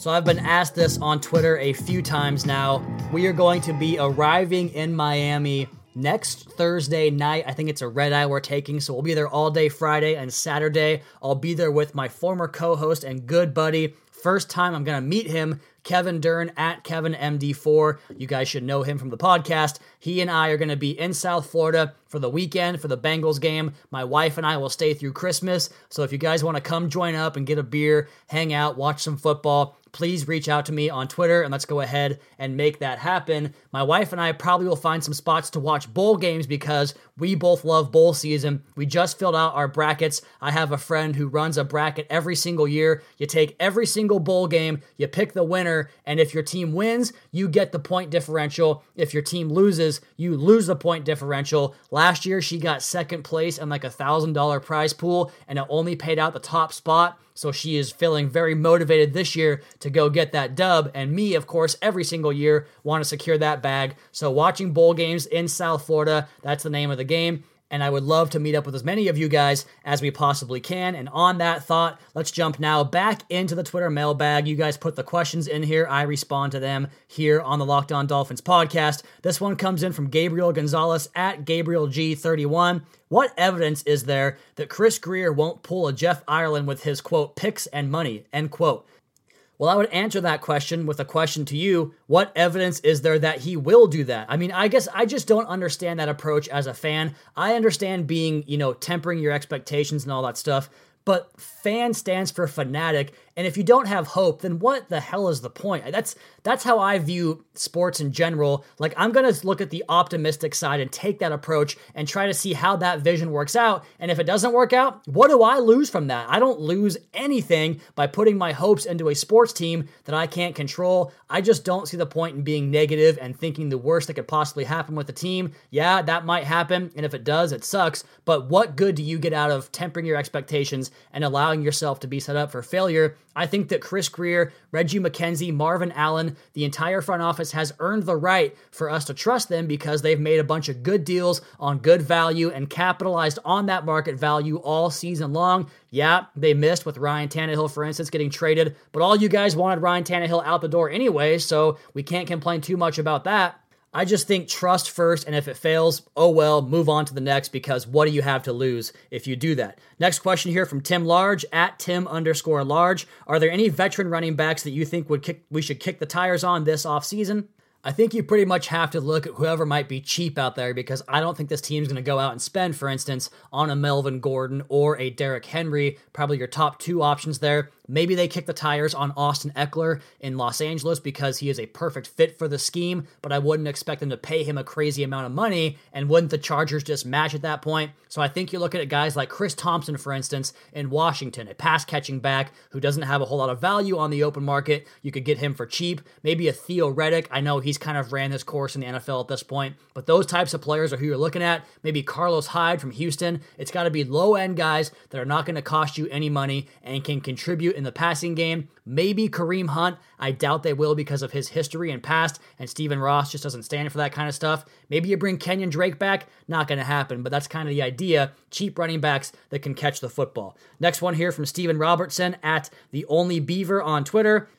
So 0.00 0.10
I've 0.10 0.24
been 0.24 0.38
asked 0.38 0.74
this 0.74 0.96
on 1.02 1.20
Twitter 1.20 1.58
a 1.58 1.74
few 1.74 2.00
times 2.00 2.46
now. 2.46 2.82
We 3.12 3.26
are 3.26 3.34
going 3.34 3.60
to 3.60 3.74
be 3.74 3.98
arriving 3.98 4.70
in 4.70 4.96
Miami 4.96 5.68
next 5.94 6.52
Thursday 6.52 7.10
night. 7.10 7.44
I 7.46 7.52
think 7.52 7.68
it's 7.68 7.82
a 7.82 7.88
red 7.88 8.14
eye 8.14 8.24
we're 8.24 8.40
taking, 8.40 8.80
so 8.80 8.94
we'll 8.94 9.02
be 9.02 9.12
there 9.12 9.28
all 9.28 9.50
day 9.50 9.68
Friday 9.68 10.14
and 10.14 10.32
Saturday. 10.32 11.02
I'll 11.22 11.34
be 11.34 11.52
there 11.52 11.70
with 11.70 11.94
my 11.94 12.08
former 12.08 12.48
co-host 12.48 13.04
and 13.04 13.26
good 13.26 13.52
buddy. 13.52 13.94
First 14.10 14.48
time 14.48 14.74
I'm 14.74 14.84
gonna 14.84 15.02
meet 15.02 15.26
him, 15.26 15.60
Kevin 15.82 16.20
Dern 16.20 16.52
at 16.56 16.84
Kevin 16.84 17.14
MD4. 17.14 17.98
You 18.16 18.26
guys 18.26 18.48
should 18.48 18.62
know 18.62 18.82
him 18.82 18.98
from 18.98 19.08
the 19.08 19.16
podcast. 19.16 19.78
He 19.98 20.20
and 20.20 20.30
I 20.30 20.48
are 20.48 20.58
gonna 20.58 20.76
be 20.76 20.98
in 20.98 21.14
South 21.14 21.50
Florida 21.50 21.94
for 22.06 22.18
the 22.18 22.28
weekend 22.28 22.80
for 22.80 22.88
the 22.88 22.98
Bengals 22.98 23.40
game. 23.40 23.72
My 23.90 24.04
wife 24.04 24.36
and 24.36 24.46
I 24.46 24.58
will 24.58 24.68
stay 24.68 24.92
through 24.92 25.12
Christmas. 25.12 25.70
So 25.88 26.02
if 26.02 26.12
you 26.12 26.18
guys 26.18 26.44
want 26.44 26.56
to 26.56 26.62
come 26.62 26.90
join 26.90 27.14
up 27.14 27.36
and 27.36 27.46
get 27.46 27.58
a 27.58 27.62
beer, 27.62 28.08
hang 28.26 28.52
out, 28.52 28.76
watch 28.76 29.02
some 29.02 29.16
football, 29.16 29.78
please 29.92 30.28
reach 30.28 30.48
out 30.48 30.66
to 30.66 30.72
me 30.72 30.90
on 30.90 31.08
Twitter 31.08 31.42
and 31.42 31.52
let's 31.52 31.64
go 31.64 31.80
ahead 31.80 32.20
and 32.38 32.56
make 32.56 32.78
that 32.78 32.98
happen. 32.98 33.54
My 33.72 33.82
wife 33.82 34.12
and 34.12 34.20
I 34.20 34.32
probably 34.32 34.66
will 34.66 34.76
find 34.76 35.02
some 35.02 35.14
spots 35.14 35.50
to 35.50 35.60
watch 35.60 35.92
bowl 35.92 36.16
games 36.16 36.46
because 36.46 36.94
we 37.16 37.34
both 37.34 37.64
love 37.64 37.92
bowl 37.92 38.14
season. 38.14 38.62
We 38.76 38.86
just 38.86 39.18
filled 39.18 39.36
out 39.36 39.54
our 39.54 39.68
brackets. 39.68 40.22
I 40.40 40.50
have 40.50 40.72
a 40.72 40.78
friend 40.78 41.14
who 41.14 41.28
runs 41.28 41.58
a 41.58 41.64
bracket 41.64 42.06
every 42.08 42.36
single 42.36 42.66
year. 42.66 43.02
You 43.18 43.26
take 43.26 43.56
every 43.60 43.86
single 43.86 44.20
bowl 44.20 44.46
game, 44.46 44.80
you 44.96 45.06
pick 45.08 45.32
the 45.32 45.44
winner, 45.44 45.90
and 46.04 46.18
if 46.18 46.32
your 46.32 46.42
team 46.42 46.72
wins, 46.72 47.12
you 47.30 47.48
get 47.48 47.72
the 47.72 47.78
point 47.78 48.10
differential. 48.10 48.82
If 48.96 49.12
your 49.12 49.22
team 49.22 49.48
loses, 49.48 50.00
you 50.16 50.36
lose 50.36 50.66
the 50.66 50.76
point 50.76 51.04
differential. 51.04 51.74
Last 51.90 52.24
year, 52.24 52.40
she 52.40 52.58
got 52.58 52.82
second 52.82 53.22
place 53.22 53.58
in 53.58 53.68
like 53.68 53.84
a 53.84 53.90
thousand 53.90 54.32
dollar 54.32 54.60
prize 54.60 54.92
pool, 54.92 55.30
and 55.46 55.58
it 55.58 55.66
only 55.68 55.96
paid 55.96 56.18
out 56.18 56.32
the 56.32 56.40
top 56.40 56.72
spot. 56.72 57.18
So 57.34 57.52
she 57.52 57.76
is 57.76 57.90
feeling 57.90 58.28
very 58.28 58.54
motivated 58.54 59.12
this 59.12 59.34
year 59.36 59.62
to 59.80 59.90
go 59.90 60.10
get 60.10 60.32
that 60.32 60.54
dub. 60.54 60.90
And 60.94 61.12
me, 61.12 61.34
of 61.34 61.46
course, 61.46 61.76
every 61.80 62.04
single 62.04 62.32
year 62.32 62.66
want 62.82 63.02
to 63.02 63.08
secure 63.08 63.38
that 63.38 63.62
bag. 63.62 63.96
So 64.12 64.30
watching 64.30 64.72
bowl 64.72 64.94
games 64.94 65.26
in 65.26 65.48
South 65.48 65.86
Florida, 65.86 66.28
that's 66.42 66.62
the 66.62 66.70
name 66.70 66.90
of 66.90 66.98
the 66.98 67.04
game. 67.04 67.44
And 67.70 67.84
I 67.84 67.90
would 67.90 68.02
love 68.02 68.30
to 68.30 68.40
meet 68.40 68.54
up 68.54 68.66
with 68.66 68.74
as 68.74 68.82
many 68.82 69.08
of 69.08 69.16
you 69.16 69.28
guys 69.28 69.64
as 69.84 70.02
we 70.02 70.10
possibly 70.10 70.60
can. 70.60 70.94
And 70.94 71.08
on 71.10 71.38
that 71.38 71.64
thought, 71.64 72.00
let's 72.14 72.30
jump 72.30 72.58
now 72.58 72.82
back 72.82 73.22
into 73.30 73.54
the 73.54 73.62
Twitter 73.62 73.90
mailbag. 73.90 74.48
You 74.48 74.56
guys 74.56 74.76
put 74.76 74.96
the 74.96 75.04
questions 75.04 75.46
in 75.46 75.62
here. 75.62 75.86
I 75.88 76.02
respond 76.02 76.52
to 76.52 76.60
them 76.60 76.88
here 77.06 77.40
on 77.40 77.58
the 77.58 77.64
Locked 77.66 77.92
On 77.92 78.06
Dolphins 78.06 78.40
podcast. 78.40 79.02
This 79.22 79.40
one 79.40 79.56
comes 79.56 79.82
in 79.82 79.92
from 79.92 80.10
Gabriel 80.10 80.52
Gonzalez 80.52 81.08
at 81.14 81.44
Gabriel 81.44 81.86
G31. 81.86 82.82
What 83.08 83.32
evidence 83.36 83.82
is 83.84 84.04
there 84.04 84.36
that 84.56 84.68
Chris 84.68 84.98
Grier 84.98 85.32
won't 85.32 85.62
pull 85.62 85.88
a 85.88 85.92
Jeff 85.92 86.22
Ireland 86.28 86.66
with 86.66 86.84
his 86.84 87.00
quote 87.00 87.36
picks 87.36 87.66
and 87.68 87.90
money 87.90 88.24
end 88.32 88.50
quote? 88.50 88.86
Well, 89.60 89.68
I 89.68 89.74
would 89.74 89.90
answer 89.90 90.22
that 90.22 90.40
question 90.40 90.86
with 90.86 91.00
a 91.00 91.04
question 91.04 91.44
to 91.44 91.56
you. 91.56 91.92
What 92.06 92.32
evidence 92.34 92.80
is 92.80 93.02
there 93.02 93.18
that 93.18 93.40
he 93.40 93.58
will 93.58 93.88
do 93.88 94.04
that? 94.04 94.24
I 94.30 94.38
mean, 94.38 94.52
I 94.52 94.68
guess 94.68 94.88
I 94.94 95.04
just 95.04 95.28
don't 95.28 95.44
understand 95.48 96.00
that 96.00 96.08
approach 96.08 96.48
as 96.48 96.66
a 96.66 96.72
fan. 96.72 97.14
I 97.36 97.56
understand 97.56 98.06
being, 98.06 98.42
you 98.46 98.56
know, 98.56 98.72
tempering 98.72 99.18
your 99.18 99.32
expectations 99.32 100.04
and 100.04 100.12
all 100.14 100.22
that 100.22 100.38
stuff, 100.38 100.70
but 101.04 101.38
fan 101.62 101.94
stands 101.94 102.30
for 102.30 102.46
fanatic 102.46 103.12
and 103.36 103.46
if 103.46 103.56
you 103.56 103.62
don't 103.62 103.88
have 103.88 104.06
hope 104.06 104.42
then 104.42 104.58
what 104.58 104.88
the 104.88 105.00
hell 105.00 105.28
is 105.28 105.40
the 105.40 105.50
point? 105.50 105.90
That's 105.90 106.14
that's 106.42 106.64
how 106.64 106.78
i 106.78 106.98
view 106.98 107.44
sports 107.54 108.00
in 108.00 108.12
general. 108.12 108.64
Like 108.78 108.94
i'm 108.96 109.12
going 109.12 109.32
to 109.32 109.46
look 109.46 109.60
at 109.60 109.70
the 109.70 109.84
optimistic 109.88 110.54
side 110.54 110.80
and 110.80 110.90
take 110.90 111.18
that 111.20 111.32
approach 111.32 111.76
and 111.94 112.06
try 112.06 112.26
to 112.26 112.34
see 112.34 112.52
how 112.52 112.76
that 112.76 113.00
vision 113.00 113.30
works 113.30 113.56
out 113.56 113.84
and 113.98 114.10
if 114.10 114.18
it 114.18 114.24
doesn't 114.24 114.52
work 114.52 114.72
out 114.72 115.06
what 115.06 115.28
do 115.28 115.42
i 115.42 115.58
lose 115.58 115.90
from 115.90 116.08
that? 116.08 116.26
I 116.28 116.38
don't 116.38 116.60
lose 116.60 116.96
anything 117.14 117.80
by 117.94 118.06
putting 118.06 118.36
my 118.36 118.52
hopes 118.52 118.84
into 118.84 119.08
a 119.08 119.14
sports 119.14 119.52
team 119.52 119.88
that 120.04 120.14
i 120.14 120.26
can't 120.26 120.54
control. 120.54 121.12
I 121.28 121.40
just 121.40 121.64
don't 121.64 121.88
see 121.88 121.96
the 121.96 122.06
point 122.06 122.36
in 122.36 122.42
being 122.42 122.70
negative 122.70 123.18
and 123.20 123.38
thinking 123.38 123.68
the 123.68 123.78
worst 123.78 124.08
that 124.08 124.14
could 124.14 124.28
possibly 124.28 124.64
happen 124.64 124.94
with 124.94 125.06
the 125.06 125.12
team. 125.12 125.52
Yeah 125.70 126.02
that 126.02 126.24
might 126.24 126.44
happen 126.44 126.90
and 126.96 127.06
if 127.06 127.14
it 127.14 127.24
does 127.24 127.52
it 127.52 127.64
sucks 127.64 128.04
but 128.24 128.48
what 128.48 128.76
good 128.76 128.94
do 128.94 129.02
you 129.02 129.18
get 129.18 129.32
out 129.32 129.50
of 129.50 129.70
tempering 129.72 130.06
your 130.06 130.16
expectations 130.16 130.90
and 131.12 131.24
allowing 131.50 131.62
yourself 131.64 131.98
to 131.98 132.06
be 132.06 132.20
set 132.20 132.36
up 132.36 132.52
for 132.52 132.62
failure. 132.62 133.16
I 133.34 133.46
think 133.46 133.68
that 133.68 133.80
Chris 133.80 134.08
Grier, 134.08 134.52
Reggie 134.70 135.00
McKenzie, 135.00 135.52
Marvin 135.52 135.90
Allen, 135.92 136.36
the 136.52 136.64
entire 136.64 137.00
front 137.00 137.22
office 137.22 137.50
has 137.52 137.72
earned 137.80 138.04
the 138.04 138.16
right 138.16 138.56
for 138.70 138.88
us 138.88 139.04
to 139.06 139.14
trust 139.14 139.48
them 139.48 139.66
because 139.66 140.00
they've 140.00 140.20
made 140.20 140.38
a 140.38 140.44
bunch 140.44 140.68
of 140.68 140.84
good 140.84 141.04
deals 141.04 141.40
on 141.58 141.78
good 141.78 142.02
value 142.02 142.50
and 142.50 142.70
capitalized 142.70 143.40
on 143.44 143.66
that 143.66 143.84
market 143.84 144.16
value 144.16 144.58
all 144.58 144.90
season 144.90 145.32
long. 145.32 145.68
Yeah, 145.90 146.26
they 146.36 146.54
missed 146.54 146.86
with 146.86 146.98
Ryan 146.98 147.28
Tannehill, 147.28 147.72
for 147.72 147.82
instance, 147.82 148.10
getting 148.10 148.30
traded, 148.30 148.76
but 148.92 149.02
all 149.02 149.16
you 149.16 149.28
guys 149.28 149.56
wanted 149.56 149.82
Ryan 149.82 150.04
Tannehill 150.04 150.44
out 150.44 150.60
the 150.60 150.68
door 150.68 150.88
anyway, 150.88 151.38
so 151.38 151.78
we 151.94 152.04
can't 152.04 152.28
complain 152.28 152.60
too 152.60 152.76
much 152.76 152.98
about 152.98 153.24
that. 153.24 153.60
I 153.92 154.04
just 154.04 154.28
think 154.28 154.46
trust 154.46 154.88
first, 154.88 155.26
and 155.26 155.34
if 155.34 155.48
it 155.48 155.56
fails, 155.56 156.02
oh 156.16 156.30
well, 156.30 156.62
move 156.62 156.88
on 156.88 157.06
to 157.06 157.14
the 157.14 157.20
next 157.20 157.48
because 157.48 157.88
what 157.88 158.06
do 158.06 158.12
you 158.12 158.22
have 158.22 158.44
to 158.44 158.52
lose 158.52 158.92
if 159.10 159.26
you 159.26 159.34
do 159.34 159.56
that? 159.56 159.80
Next 159.98 160.20
question 160.20 160.52
here 160.52 160.64
from 160.64 160.80
Tim 160.80 161.04
Large 161.04 161.44
at 161.52 161.80
Tim 161.80 162.06
underscore 162.06 162.62
Large. 162.62 163.08
Are 163.26 163.40
there 163.40 163.50
any 163.50 163.68
veteran 163.68 164.08
running 164.08 164.36
backs 164.36 164.62
that 164.62 164.70
you 164.70 164.84
think 164.84 165.10
would 165.10 165.24
kick, 165.24 165.44
we 165.50 165.60
should 165.60 165.80
kick 165.80 165.98
the 165.98 166.06
tires 166.06 166.44
on 166.44 166.62
this 166.62 166.86
offseason? 166.86 167.48
I 167.82 167.92
think 167.92 168.12
you 168.12 168.22
pretty 168.22 168.44
much 168.44 168.68
have 168.68 168.90
to 168.90 169.00
look 169.00 169.26
at 169.26 169.34
whoever 169.34 169.64
might 169.64 169.88
be 169.88 170.02
cheap 170.02 170.38
out 170.38 170.54
there 170.54 170.74
because 170.74 171.02
I 171.08 171.18
don't 171.18 171.34
think 171.34 171.48
this 171.48 171.62
team's 171.62 171.88
going 171.88 171.96
to 171.96 172.02
go 172.02 172.18
out 172.18 172.32
and 172.32 172.40
spend, 172.40 172.76
for 172.76 172.88
instance, 172.88 173.30
on 173.52 173.70
a 173.70 173.76
Melvin 173.76 174.20
Gordon 174.20 174.62
or 174.68 174.98
a 174.98 175.08
Derrick 175.08 175.46
Henry, 175.46 175.98
probably 176.12 176.36
your 176.36 176.46
top 176.46 176.78
two 176.78 177.02
options 177.02 177.38
there. 177.38 177.70
Maybe 177.90 178.14
they 178.14 178.28
kick 178.28 178.46
the 178.46 178.52
tires 178.52 178.94
on 178.94 179.12
Austin 179.16 179.50
Ekeler 179.56 180.00
in 180.20 180.36
Los 180.36 180.60
Angeles 180.60 181.00
because 181.00 181.38
he 181.38 181.50
is 181.50 181.58
a 181.58 181.66
perfect 181.66 182.06
fit 182.06 182.38
for 182.38 182.46
the 182.46 182.58
scheme, 182.58 183.08
but 183.20 183.32
I 183.32 183.40
wouldn't 183.40 183.68
expect 183.68 184.00
them 184.00 184.10
to 184.10 184.16
pay 184.16 184.44
him 184.44 184.56
a 184.56 184.64
crazy 184.64 185.02
amount 185.02 185.26
of 185.26 185.32
money. 185.32 185.76
And 185.92 186.08
wouldn't 186.08 186.30
the 186.30 186.38
Chargers 186.38 186.84
just 186.84 187.04
match 187.04 187.34
at 187.34 187.42
that 187.42 187.62
point? 187.62 187.90
So 188.08 188.22
I 188.22 188.28
think 188.28 188.52
you're 188.52 188.60
looking 188.60 188.80
at 188.80 188.88
guys 188.88 189.16
like 189.16 189.28
Chris 189.28 189.54
Thompson, 189.54 189.96
for 189.96 190.12
instance, 190.12 190.52
in 190.72 190.90
Washington, 190.90 191.48
a 191.48 191.54
pass 191.54 191.84
catching 191.84 192.20
back 192.20 192.52
who 192.70 192.80
doesn't 192.80 193.02
have 193.02 193.20
a 193.20 193.24
whole 193.24 193.38
lot 193.38 193.50
of 193.50 193.60
value 193.60 193.98
on 193.98 194.10
the 194.10 194.22
open 194.22 194.44
market. 194.44 194.86
You 195.02 195.10
could 195.10 195.24
get 195.24 195.38
him 195.38 195.54
for 195.54 195.66
cheap. 195.66 196.00
Maybe 196.22 196.46
a 196.46 196.52
Theo 196.52 196.92
Riddick. 196.92 197.26
I 197.30 197.40
know 197.40 197.58
he's 197.58 197.78
kind 197.78 197.98
of 197.98 198.12
ran 198.12 198.30
this 198.30 198.42
course 198.42 198.74
in 198.74 198.80
the 198.80 198.86
NFL 198.86 199.22
at 199.22 199.28
this 199.28 199.42
point, 199.42 199.76
but 199.94 200.06
those 200.06 200.26
types 200.26 200.54
of 200.54 200.60
players 200.60 200.92
are 200.92 200.96
who 200.96 201.06
you're 201.06 201.16
looking 201.16 201.42
at. 201.42 201.64
Maybe 201.82 202.02
Carlos 202.02 202.48
Hyde 202.48 202.80
from 202.80 202.92
Houston. 202.92 203.40
It's 203.58 203.70
got 203.70 203.84
to 203.84 203.90
be 203.90 204.04
low 204.04 204.34
end 204.34 204.56
guys 204.56 204.90
that 205.10 205.20
are 205.20 205.24
not 205.24 205.46
going 205.46 205.56
to 205.56 205.62
cost 205.62 205.98
you 205.98 206.08
any 206.08 206.28
money 206.28 206.68
and 206.82 207.02
can 207.04 207.20
contribute 207.20 207.79
in 207.80 207.84
the 207.84 207.90
passing 207.90 208.34
game. 208.34 208.68
Maybe 208.84 209.26
Kareem 209.26 209.68
Hunt. 209.70 209.96
I 210.18 210.32
doubt 210.32 210.62
they 210.62 210.74
will 210.74 210.94
because 210.94 211.22
of 211.22 211.32
his 211.32 211.48
history 211.48 211.90
and 211.90 212.02
past, 212.02 212.38
and 212.58 212.68
Stephen 212.68 212.98
Ross 212.98 213.32
just 213.32 213.42
doesn't 213.42 213.62
stand 213.62 213.90
for 213.90 213.96
that 213.96 214.12
kind 214.12 214.28
of 214.28 214.34
stuff. 214.34 214.66
Maybe 214.90 215.08
you 215.08 215.16
bring 215.16 215.38
Kenyon 215.38 215.70
Drake 215.70 215.98
back. 215.98 216.26
Not 216.46 216.68
going 216.68 216.78
to 216.78 216.84
happen, 216.84 217.22
but 217.22 217.32
that's 217.32 217.48
kind 217.48 217.66
of 217.66 217.74
the 217.74 217.80
idea. 217.80 218.32
Cheap 218.50 218.78
running 218.78 219.00
backs 219.00 219.32
that 219.48 219.60
can 219.60 219.72
catch 219.72 220.00
the 220.00 220.10
football. 220.10 220.58
Next 220.78 221.00
one 221.00 221.14
here 221.14 221.32
from 221.32 221.46
Stephen 221.46 221.78
Robertson 221.78 222.36
at 222.42 222.68
the 222.90 223.06
Only 223.06 223.40
Beaver 223.40 223.82
on 223.82 224.04
Twitter. 224.04 224.50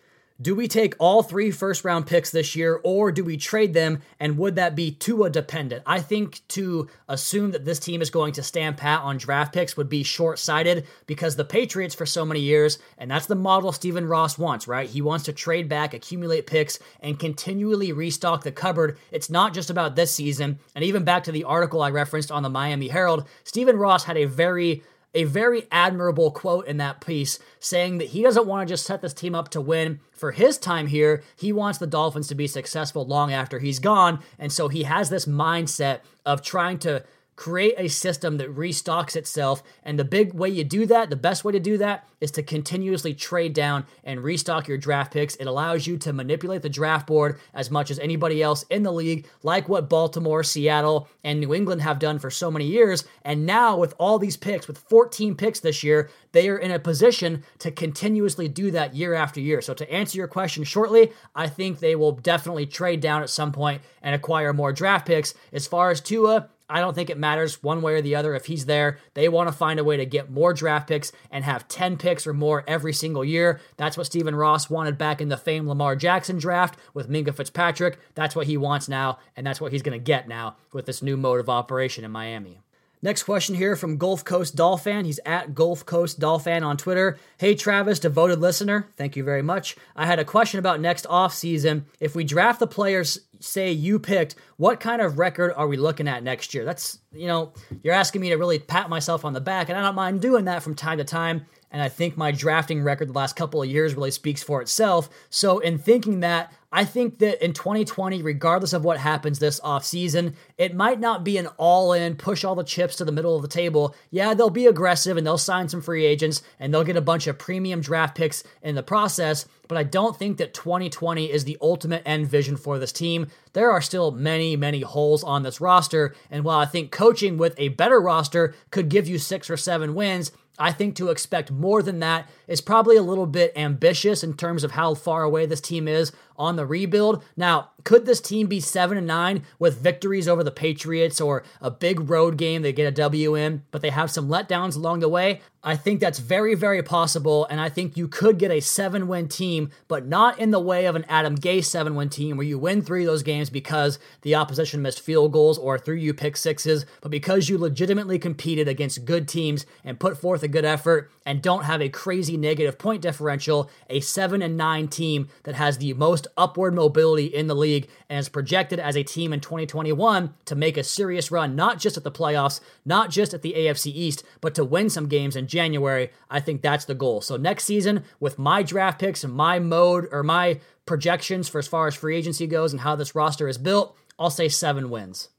Do 0.42 0.56
we 0.56 0.68
take 0.68 0.96
all 0.98 1.22
three 1.22 1.52
first 1.52 1.86
round 1.86 2.08
picks 2.08 2.32
this 2.32 2.56
year 2.56 2.80
or 2.84 3.12
do 3.12 3.24
we 3.24 3.38
trade 3.38 3.74
them? 3.74 4.02
And 4.20 4.40
would 4.40 4.56
that 4.56 4.76
be 4.76 4.92
Tua 4.92 5.30
dependent? 5.30 5.84
I 5.86 6.00
think 6.00 6.42
to 6.50 6.90
assume 7.08 7.52
that 7.52 7.66
this 7.66 7.80
team 7.80 8.02
is 8.02 8.10
going 8.10 8.34
to 8.34 8.44
stand 8.44 8.78
pat 8.78 9.02
on 9.02 9.18
draft 9.18 9.54
picks 9.54 9.78
would 9.78 9.90
be 9.90 10.02
short 10.02 10.40
sighted 10.40 10.88
because 11.06 11.36
the 11.36 11.46
Patriots 11.46 11.94
for 11.94 12.08
so 12.08 12.26
many 12.26 12.40
years, 12.40 12.80
and 12.98 13.12
that's 13.12 13.28
the 13.28 13.36
model 13.36 13.72
Stephen 13.72 14.08
Ross 14.08 14.40
wants, 14.40 14.68
right? 14.68 14.90
He 14.90 15.02
wants 15.02 15.26
to 15.26 15.34
trade 15.34 15.70
back, 15.70 15.94
accumulate 15.94 16.48
picks, 16.48 16.80
and 17.02 17.20
continually 17.20 17.92
restock 17.92 18.44
the 18.44 18.52
cupboard. 18.52 18.98
It's 19.12 19.30
not 19.30 19.54
just 19.54 19.70
about 19.70 19.96
this 19.96 20.12
season. 20.12 20.58
And 20.74 20.84
even 20.84 21.04
back 21.04 21.26
to 21.26 21.32
the 21.32 21.44
article 21.44 21.84
I 21.84 21.92
referenced 21.92 22.32
on 22.32 22.42
the 22.42 22.50
Miami 22.50 22.88
Herald, 22.88 23.28
Stephen 23.44 23.78
Ross 23.78 24.06
had 24.06 24.18
a 24.18 24.26
very 24.26 24.82
a 25.14 25.26
very 25.26 25.68
admirable 25.72 26.32
quote 26.32 26.68
in 26.68 26.78
that 26.78 27.02
piece 27.02 27.40
saying 27.60 27.98
that 27.98 28.10
he 28.10 28.24
doesn't 28.24 28.48
want 28.48 28.68
to 28.68 28.72
just 28.72 28.86
set 28.86 29.02
this 29.02 29.14
team 29.14 29.36
up 29.36 29.50
to 29.50 29.62
win 29.62 30.00
for 30.12 30.32
his 30.32 30.58
time 30.58 30.88
here. 30.88 31.24
He 31.36 31.52
wants 31.52 31.80
the 31.80 31.88
Dolphins 31.88 32.28
to 32.30 32.36
be 32.36 32.48
successful 32.48 33.06
long 33.06 33.32
after 33.34 33.60
he's 33.60 33.80
gone. 33.80 34.20
And 34.40 34.52
so 34.52 34.68
he 34.68 34.84
has 34.84 35.10
this 35.10 35.26
mindset 35.26 36.00
of 36.26 36.42
trying 36.42 36.80
to 36.80 37.04
create 37.42 37.74
a 37.80 37.88
system 37.88 38.38
that 38.38 38.56
restocks 38.56 39.16
itself. 39.16 39.64
And 39.82 39.98
the 39.98 40.06
big 40.06 40.32
way 40.36 40.50
you 40.50 40.64
do 40.64 40.86
that, 40.86 41.10
the 41.10 41.16
best 41.16 41.44
way 41.44 41.52
to 41.52 41.60
do 41.60 41.80
that, 41.80 42.08
is 42.20 42.30
to 42.30 42.44
continuously 42.44 43.16
trade 43.16 43.56
down 43.56 43.84
and 44.04 44.24
restock 44.24 44.68
your 44.68 44.78
draft 44.78 45.12
picks. 45.12 45.36
It 45.38 45.48
allows 45.48 45.88
you 45.88 45.98
to 45.98 46.14
manipulate 46.14 46.62
the 46.62 46.70
draft 46.70 47.08
board 47.08 47.40
as 47.56 47.72
much 47.72 47.90
as 47.90 47.98
anybody 47.98 48.44
else 48.44 48.64
in 48.70 48.84
the 48.84 48.94
league, 48.94 49.26
like 49.42 49.68
what 49.68 49.90
Baltimore, 49.90 50.44
Seattle, 50.44 51.08
and 51.24 51.40
New 51.40 51.52
England 51.52 51.82
have 51.82 51.98
done 51.98 52.20
for 52.20 52.30
so 52.30 52.52
many 52.52 52.68
years. 52.68 53.06
And 53.26 53.48
now, 53.48 53.76
with 53.76 53.96
all 53.98 54.20
these 54.20 54.38
picks, 54.38 54.68
with 54.68 54.78
14 54.78 55.34
picks 55.34 55.60
this 55.60 55.82
year, 55.84 56.12
they 56.34 56.48
are 56.48 56.60
in 56.60 56.70
a 56.70 56.78
position 56.78 57.44
to 57.58 57.72
continuously 57.72 58.50
do 58.50 58.70
that 58.70 58.94
year 58.94 59.16
after 59.16 59.42
year. 59.42 59.62
So, 59.62 59.74
to 59.74 59.92
answer 59.92 60.16
your 60.16 60.28
question 60.28 60.64
shortly, 60.64 61.12
I 61.34 61.48
think 61.48 61.80
they 61.80 61.96
will 61.96 62.12
definitely 62.12 62.68
trade 62.68 63.02
down 63.02 63.24
at 63.24 63.32
some 63.32 63.52
point 63.52 63.82
and 64.04 64.14
acquire 64.14 64.54
more 64.54 64.72
draft 64.72 65.08
picks. 65.08 65.34
As 65.52 65.66
far 65.66 65.90
as 65.90 66.02
Tua, 66.02 66.50
I 66.72 66.80
don't 66.80 66.94
think 66.94 67.10
it 67.10 67.18
matters 67.18 67.62
one 67.62 67.82
way 67.82 67.96
or 67.96 68.02
the 68.02 68.16
other 68.16 68.34
if 68.34 68.46
he's 68.46 68.66
there. 68.66 68.98
They 69.14 69.28
want 69.28 69.50
to 69.50 69.56
find 69.56 69.78
a 69.78 69.84
way 69.84 69.98
to 69.98 70.06
get 70.06 70.32
more 70.32 70.54
draft 70.54 70.88
picks 70.88 71.12
and 71.30 71.44
have 71.44 71.68
10 71.68 71.98
picks 71.98 72.26
or 72.26 72.34
more 72.34 72.64
every 72.66 72.94
single 72.94 73.26
year. 73.26 73.60
That's 73.76 73.98
what 73.98 74.06
Stephen 74.06 74.36
Ross 74.36 74.70
wanted 74.70 74.98
back 74.98 75.20
in 75.20 75.28
the 75.28 75.36
famed 75.36 75.68
Lamar 75.68 75.98
Jackson 75.98 76.38
draft 76.38 76.78
with 76.94 77.10
Minkah 77.10 77.36
Fitzpatrick. 77.36 78.00
That's 78.16 78.38
what 78.38 78.48
he 78.48 78.56
wants 78.56 78.88
now, 78.88 79.20
and 79.36 79.46
that's 79.46 79.60
what 79.60 79.74
he's 79.74 79.82
going 79.82 80.00
to 80.00 80.04
get 80.04 80.30
now 80.30 80.56
with 80.72 80.86
this 80.86 81.02
new 81.02 81.18
mode 81.18 81.42
of 81.42 81.50
operation 81.50 82.06
in 82.06 82.12
Miami. 82.12 82.62
Next 83.04 83.24
question 83.24 83.56
here 83.56 83.76
from 83.76 83.98
Gulf 83.98 84.24
Coast 84.24 84.56
Dolphin. 84.56 85.06
He's 85.06 85.20
at 85.26 85.56
Gulf 85.56 85.86
Coast 85.88 86.20
Dolphin 86.20 86.62
on 86.64 86.78
Twitter. 86.78 87.18
Hey 87.40 87.56
Travis, 87.56 87.98
devoted 87.98 88.40
listener. 88.40 88.90
Thank 88.96 89.16
you 89.16 89.24
very 89.24 89.42
much. 89.42 89.76
I 89.96 90.06
had 90.06 90.20
a 90.20 90.26
question 90.26 90.60
about 90.60 90.80
next 90.80 91.08
offseason. 91.08 91.86
If 92.00 92.16
we 92.16 92.24
draft 92.24 92.60
the 92.60 92.68
players 92.68 93.20
say 93.42 93.72
you 93.72 94.00
picked, 94.00 94.36
what 94.58 94.80
kind 94.80 95.02
of 95.02 95.20
record 95.20 95.54
are 95.56 95.68
we 95.68 95.78
looking 95.78 96.08
at 96.08 96.24
next 96.24 96.54
year? 96.54 96.66
That's, 96.66 97.00
you 97.14 97.28
know, 97.28 97.54
you're 97.84 97.94
asking 97.94 98.22
me 98.22 98.30
to 98.30 98.38
really 98.38 98.60
pat 98.60 98.90
myself 98.90 99.26
on 99.26 99.34
the 99.34 99.42
back, 99.42 99.70
and 99.70 99.78
I 99.78 99.82
don't 99.82 99.96
mind 99.96 100.22
doing 100.22 100.46
that 100.46 100.64
from 100.64 100.76
time 100.76 100.98
to 101.00 101.04
time. 101.04 101.46
And 101.72 101.82
I 101.82 101.90
think 101.90 102.18
my 102.18 102.32
drafting 102.32 102.84
record 102.84 103.10
the 103.10 103.14
last 103.14 103.36
couple 103.36 103.62
of 103.62 103.70
years 103.70 103.96
really 103.96 104.12
speaks 104.12 104.44
for 104.44 104.62
itself. 104.62 105.10
So, 105.30 105.60
in 105.60 105.78
thinking 105.78 106.20
that, 106.20 106.54
I 106.74 106.86
think 106.86 107.20
that 107.20 107.44
in 107.44 107.52
2020, 107.52 108.22
regardless 108.22 108.72
of 108.72 108.86
what 108.86 108.98
happens 108.98 109.40
this 109.40 109.60
offseason, 109.60 110.36
it 110.58 110.74
might 110.74 111.02
not 111.02 111.26
be 111.26 111.38
an 111.38 111.48
all 111.58 111.92
in, 111.92 112.16
push 112.16 112.46
all 112.46 112.56
the 112.56 112.64
chips 112.64 112.96
to 112.98 113.06
the 113.06 113.12
middle 113.12 113.36
of 113.36 113.42
the 113.42 113.50
table. 113.50 113.94
Yeah, 114.10 114.34
they'll 114.34 114.50
be 114.50 114.68
aggressive 114.68 115.18
and 115.18 115.28
they'll 115.28 115.38
sign 115.38 115.68
some 115.68 115.82
free 115.82 116.06
agents 116.06 116.42
and 116.60 116.74
they'll 116.74 116.86
get 116.86 116.96
a 116.96 117.02
bunch 117.02 117.28
of 117.28 117.38
premium 117.38 117.82
draft 117.82 118.16
picks 118.16 118.46
in 118.62 118.76
the 118.76 118.84
process, 118.84 119.46
but 119.68 119.78
I 119.78 119.84
don't 119.84 120.18
think 120.18 120.38
that 120.38 120.54
2020 120.54 121.30
is 121.30 121.44
the 121.44 121.58
ultimate 121.62 122.04
end 122.06 122.28
vision 122.28 122.56
for 122.56 122.80
this 122.80 122.94
team. 122.94 123.28
There 123.52 123.72
are 123.72 123.82
still 123.82 124.12
many, 124.12 124.56
many 124.56 124.80
holes 124.80 125.26
on 125.26 125.44
this 125.44 125.60
roster, 125.60 126.16
and 126.30 126.46
while 126.46 126.60
I 126.60 126.66
think 126.66 126.92
coaching 126.92 127.38
with 127.38 127.54
a 127.58 127.70
better 127.70 128.00
roster 128.00 128.56
could 128.70 128.88
give 128.88 129.10
you 129.10 129.18
six 129.18 129.50
or 129.50 129.58
seven 129.58 129.94
wins, 129.94 130.32
I 130.62 130.72
think 130.72 130.96
to 130.98 131.10
expect 131.10 131.50
more 131.50 131.82
than 131.82 132.00
that 132.00 132.30
is 132.48 132.62
probably 132.62 132.96
a 132.96 133.02
little 133.02 133.26
bit 133.26 133.54
ambitious 133.56 134.24
in 134.24 134.36
terms 134.36 134.64
of 134.64 134.72
how 134.72 134.94
far 134.94 135.24
away 135.24 135.46
this 135.46 135.62
team 135.62 135.88
is 135.88 136.12
on 136.42 136.56
the 136.56 136.66
rebuild. 136.66 137.24
Now, 137.38 137.70
could 137.84 138.06
this 138.06 138.20
team 138.20 138.48
be 138.48 138.60
7 138.60 138.98
and 138.98 139.08
9 139.08 139.44
with 139.60 139.82
victories 139.82 140.28
over 140.28 140.44
the 140.44 140.52
Patriots 140.52 141.22
or 141.22 141.44
a 141.62 141.72
big 141.72 142.10
road 142.10 142.38
game 142.38 142.62
they 142.62 142.74
get 142.74 142.88
a 142.88 142.92
W 142.92 143.36
in, 143.36 143.64
but 143.72 143.82
they 143.82 143.92
have 143.92 144.12
some 144.12 144.28
letdowns 144.28 144.76
along 144.76 145.00
the 145.00 145.10
way? 145.10 145.42
I 145.64 145.76
think 145.76 146.00
that's 146.00 146.18
very, 146.18 146.56
very 146.56 146.82
possible, 146.82 147.46
and 147.46 147.62
I 147.62 147.70
think 147.70 147.96
you 147.96 148.08
could 148.08 148.40
get 148.40 148.50
a 148.50 148.62
seven 148.62 149.08
win 149.08 149.28
team, 149.28 149.70
but 149.88 150.08
not 150.08 150.40
in 150.40 150.50
the 150.50 150.60
way 150.60 150.86
of 150.88 150.96
an 150.96 151.06
Adam 151.08 151.38
Gase 151.38 151.66
seven 151.66 151.94
win 151.94 152.10
team 152.10 152.36
where 152.36 152.48
you 152.48 152.58
win 152.58 152.82
three 152.82 153.04
of 153.04 153.08
those 153.08 153.22
games 153.22 153.52
because 153.52 154.00
the 154.24 154.34
opposition 154.34 154.82
missed 154.82 155.02
field 155.02 155.32
goals 155.32 155.60
or 155.60 155.78
threw 155.78 155.94
you 155.94 156.16
pick 156.16 156.36
sixes, 156.36 156.88
but 157.02 157.12
because 157.12 157.48
you 157.48 157.60
legitimately 157.60 158.18
competed 158.18 158.68
against 158.68 159.06
good 159.06 159.28
teams 159.28 159.68
and 159.84 160.00
put 160.00 160.18
forth 160.18 160.42
a 160.42 160.48
good 160.48 160.66
effort 160.66 161.12
and 161.28 161.44
don't 161.44 161.66
have 161.66 161.82
a 161.82 161.90
crazy 161.90 162.38
negative 162.38 162.80
point 162.80 163.04
differential, 163.04 163.70
a 163.88 164.00
seven 164.00 164.42
and 164.42 164.58
nine 164.58 164.88
team 164.88 165.30
that 165.44 165.54
has 165.54 165.78
the 165.78 165.94
most 165.94 166.26
upward 166.38 166.74
mobility 166.74 167.26
in 167.26 167.48
the 167.48 167.56
league 167.56 167.90
and 168.10 168.20
is 168.20 168.30
projected 168.30 168.80
as 168.80 168.96
a 168.96 169.04
team 169.04 169.34
in 169.34 169.40
2021 169.40 170.34
to 170.46 170.56
make 170.56 170.78
a 170.78 170.84
serious 170.84 171.32
run, 171.32 171.56
not 171.56 171.80
just 171.80 171.98
at 171.98 172.04
the 172.04 172.12
playoffs, 172.12 172.60
not 172.86 173.10
just 173.10 173.34
at 173.34 173.42
the 173.42 173.54
AFC 173.54 173.88
East, 173.88 174.24
but 174.40 174.56
to 174.56 174.64
win 174.64 174.90
some 174.90 175.08
games 175.08 175.36
in 175.36 175.48
January. 175.48 176.10
I 176.30 176.40
think 176.40 176.62
that's 176.62 176.86
the 176.86 176.96
goal. 176.96 177.22
So 177.22 177.38
next 177.38 177.66
season, 177.66 178.04
with 178.20 178.40
my 178.40 178.64
draft 178.64 179.00
picks 179.00 179.24
and 179.24 179.34
my 179.34 179.60
mode 179.60 180.08
or 180.12 180.24
my 180.24 180.60
projections 180.86 181.48
for 181.48 181.60
as 181.60 181.68
far 181.68 181.88
as 181.88 181.96
free 181.96 182.18
agency 182.18 182.48
goes 182.48 182.72
and 182.72 182.82
how 182.82 182.96
this 182.96 183.16
roster 183.16 183.48
is 183.48 183.58
built, 183.58 183.96
I'll 184.20 184.30
say 184.30 184.50
seven 184.50 184.90
wins. 184.90 185.30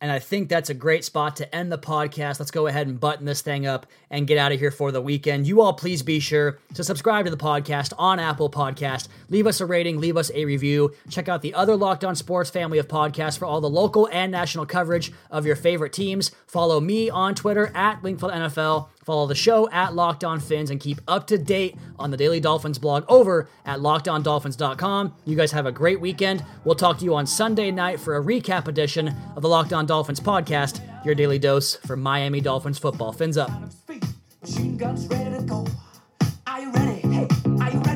And 0.00 0.12
I 0.12 0.18
think 0.18 0.48
that's 0.48 0.68
a 0.68 0.74
great 0.74 1.04
spot 1.04 1.36
to 1.36 1.54
end 1.54 1.72
the 1.72 1.78
podcast. 1.78 2.38
Let's 2.38 2.50
go 2.50 2.66
ahead 2.66 2.86
and 2.86 3.00
button 3.00 3.24
this 3.24 3.40
thing 3.40 3.66
up 3.66 3.86
and 4.10 4.26
get 4.26 4.36
out 4.36 4.52
of 4.52 4.60
here 4.60 4.70
for 4.70 4.92
the 4.92 5.00
weekend. 5.00 5.46
You 5.46 5.62
all 5.62 5.72
please 5.72 6.02
be 6.02 6.20
sure 6.20 6.58
to 6.74 6.84
subscribe 6.84 7.24
to 7.24 7.30
the 7.30 7.36
podcast 7.38 7.94
on 7.96 8.18
Apple 8.18 8.50
Podcast. 8.50 9.08
Leave 9.30 9.46
us 9.46 9.60
a 9.62 9.66
rating, 9.66 9.98
leave 9.98 10.18
us 10.18 10.30
a 10.34 10.44
review. 10.44 10.92
Check 11.08 11.28
out 11.28 11.40
the 11.40 11.54
other 11.54 11.76
Locked 11.76 12.04
On 12.04 12.14
Sports 12.14 12.50
family 12.50 12.78
of 12.78 12.88
podcasts 12.88 13.38
for 13.38 13.46
all 13.46 13.62
the 13.62 13.70
local 13.70 14.06
and 14.12 14.30
national 14.30 14.66
coverage 14.66 15.12
of 15.30 15.46
your 15.46 15.56
favorite 15.56 15.94
teams. 15.94 16.30
Follow 16.46 16.78
me 16.78 17.08
on 17.08 17.34
Twitter 17.34 17.72
at 17.74 18.02
Wingfield 18.02 18.32
NFL. 18.32 18.88
Follow 19.06 19.28
the 19.28 19.36
show 19.36 19.70
at 19.70 19.94
Locked 19.94 20.24
On 20.24 20.40
Fins 20.40 20.70
and 20.70 20.80
keep 20.80 21.00
up 21.06 21.28
to 21.28 21.38
date 21.38 21.76
on 21.96 22.10
the 22.10 22.16
Daily 22.16 22.40
Dolphins 22.40 22.76
blog 22.76 23.04
over 23.08 23.48
at 23.64 23.78
lockedondolphins.com. 23.78 25.14
You 25.24 25.36
guys 25.36 25.52
have 25.52 25.64
a 25.64 25.70
great 25.70 26.00
weekend. 26.00 26.44
We'll 26.64 26.74
talk 26.74 26.98
to 26.98 27.04
you 27.04 27.14
on 27.14 27.24
Sunday 27.24 27.70
night 27.70 28.00
for 28.00 28.16
a 28.16 28.20
recap 28.20 28.66
edition 28.66 29.14
of 29.36 29.42
the 29.42 29.48
Locked 29.48 29.72
On 29.72 29.86
Dolphins 29.86 30.18
podcast, 30.18 30.80
your 31.04 31.14
daily 31.14 31.38
dose 31.38 31.76
for 31.76 31.96
Miami 31.96 32.40
Dolphins 32.40 32.78
football. 32.80 33.12
Fins 33.12 33.38
up. 33.38 33.50
Machine 34.42 34.76
guns 34.76 35.06
ready 35.06 35.36
to 35.36 35.42
go. 35.44 35.64
Are 36.48 36.60
you 36.60 36.72
ready? 36.72 37.00
Hey, 37.00 37.28
are 37.60 37.70
you 37.70 37.80
ready 37.82 37.95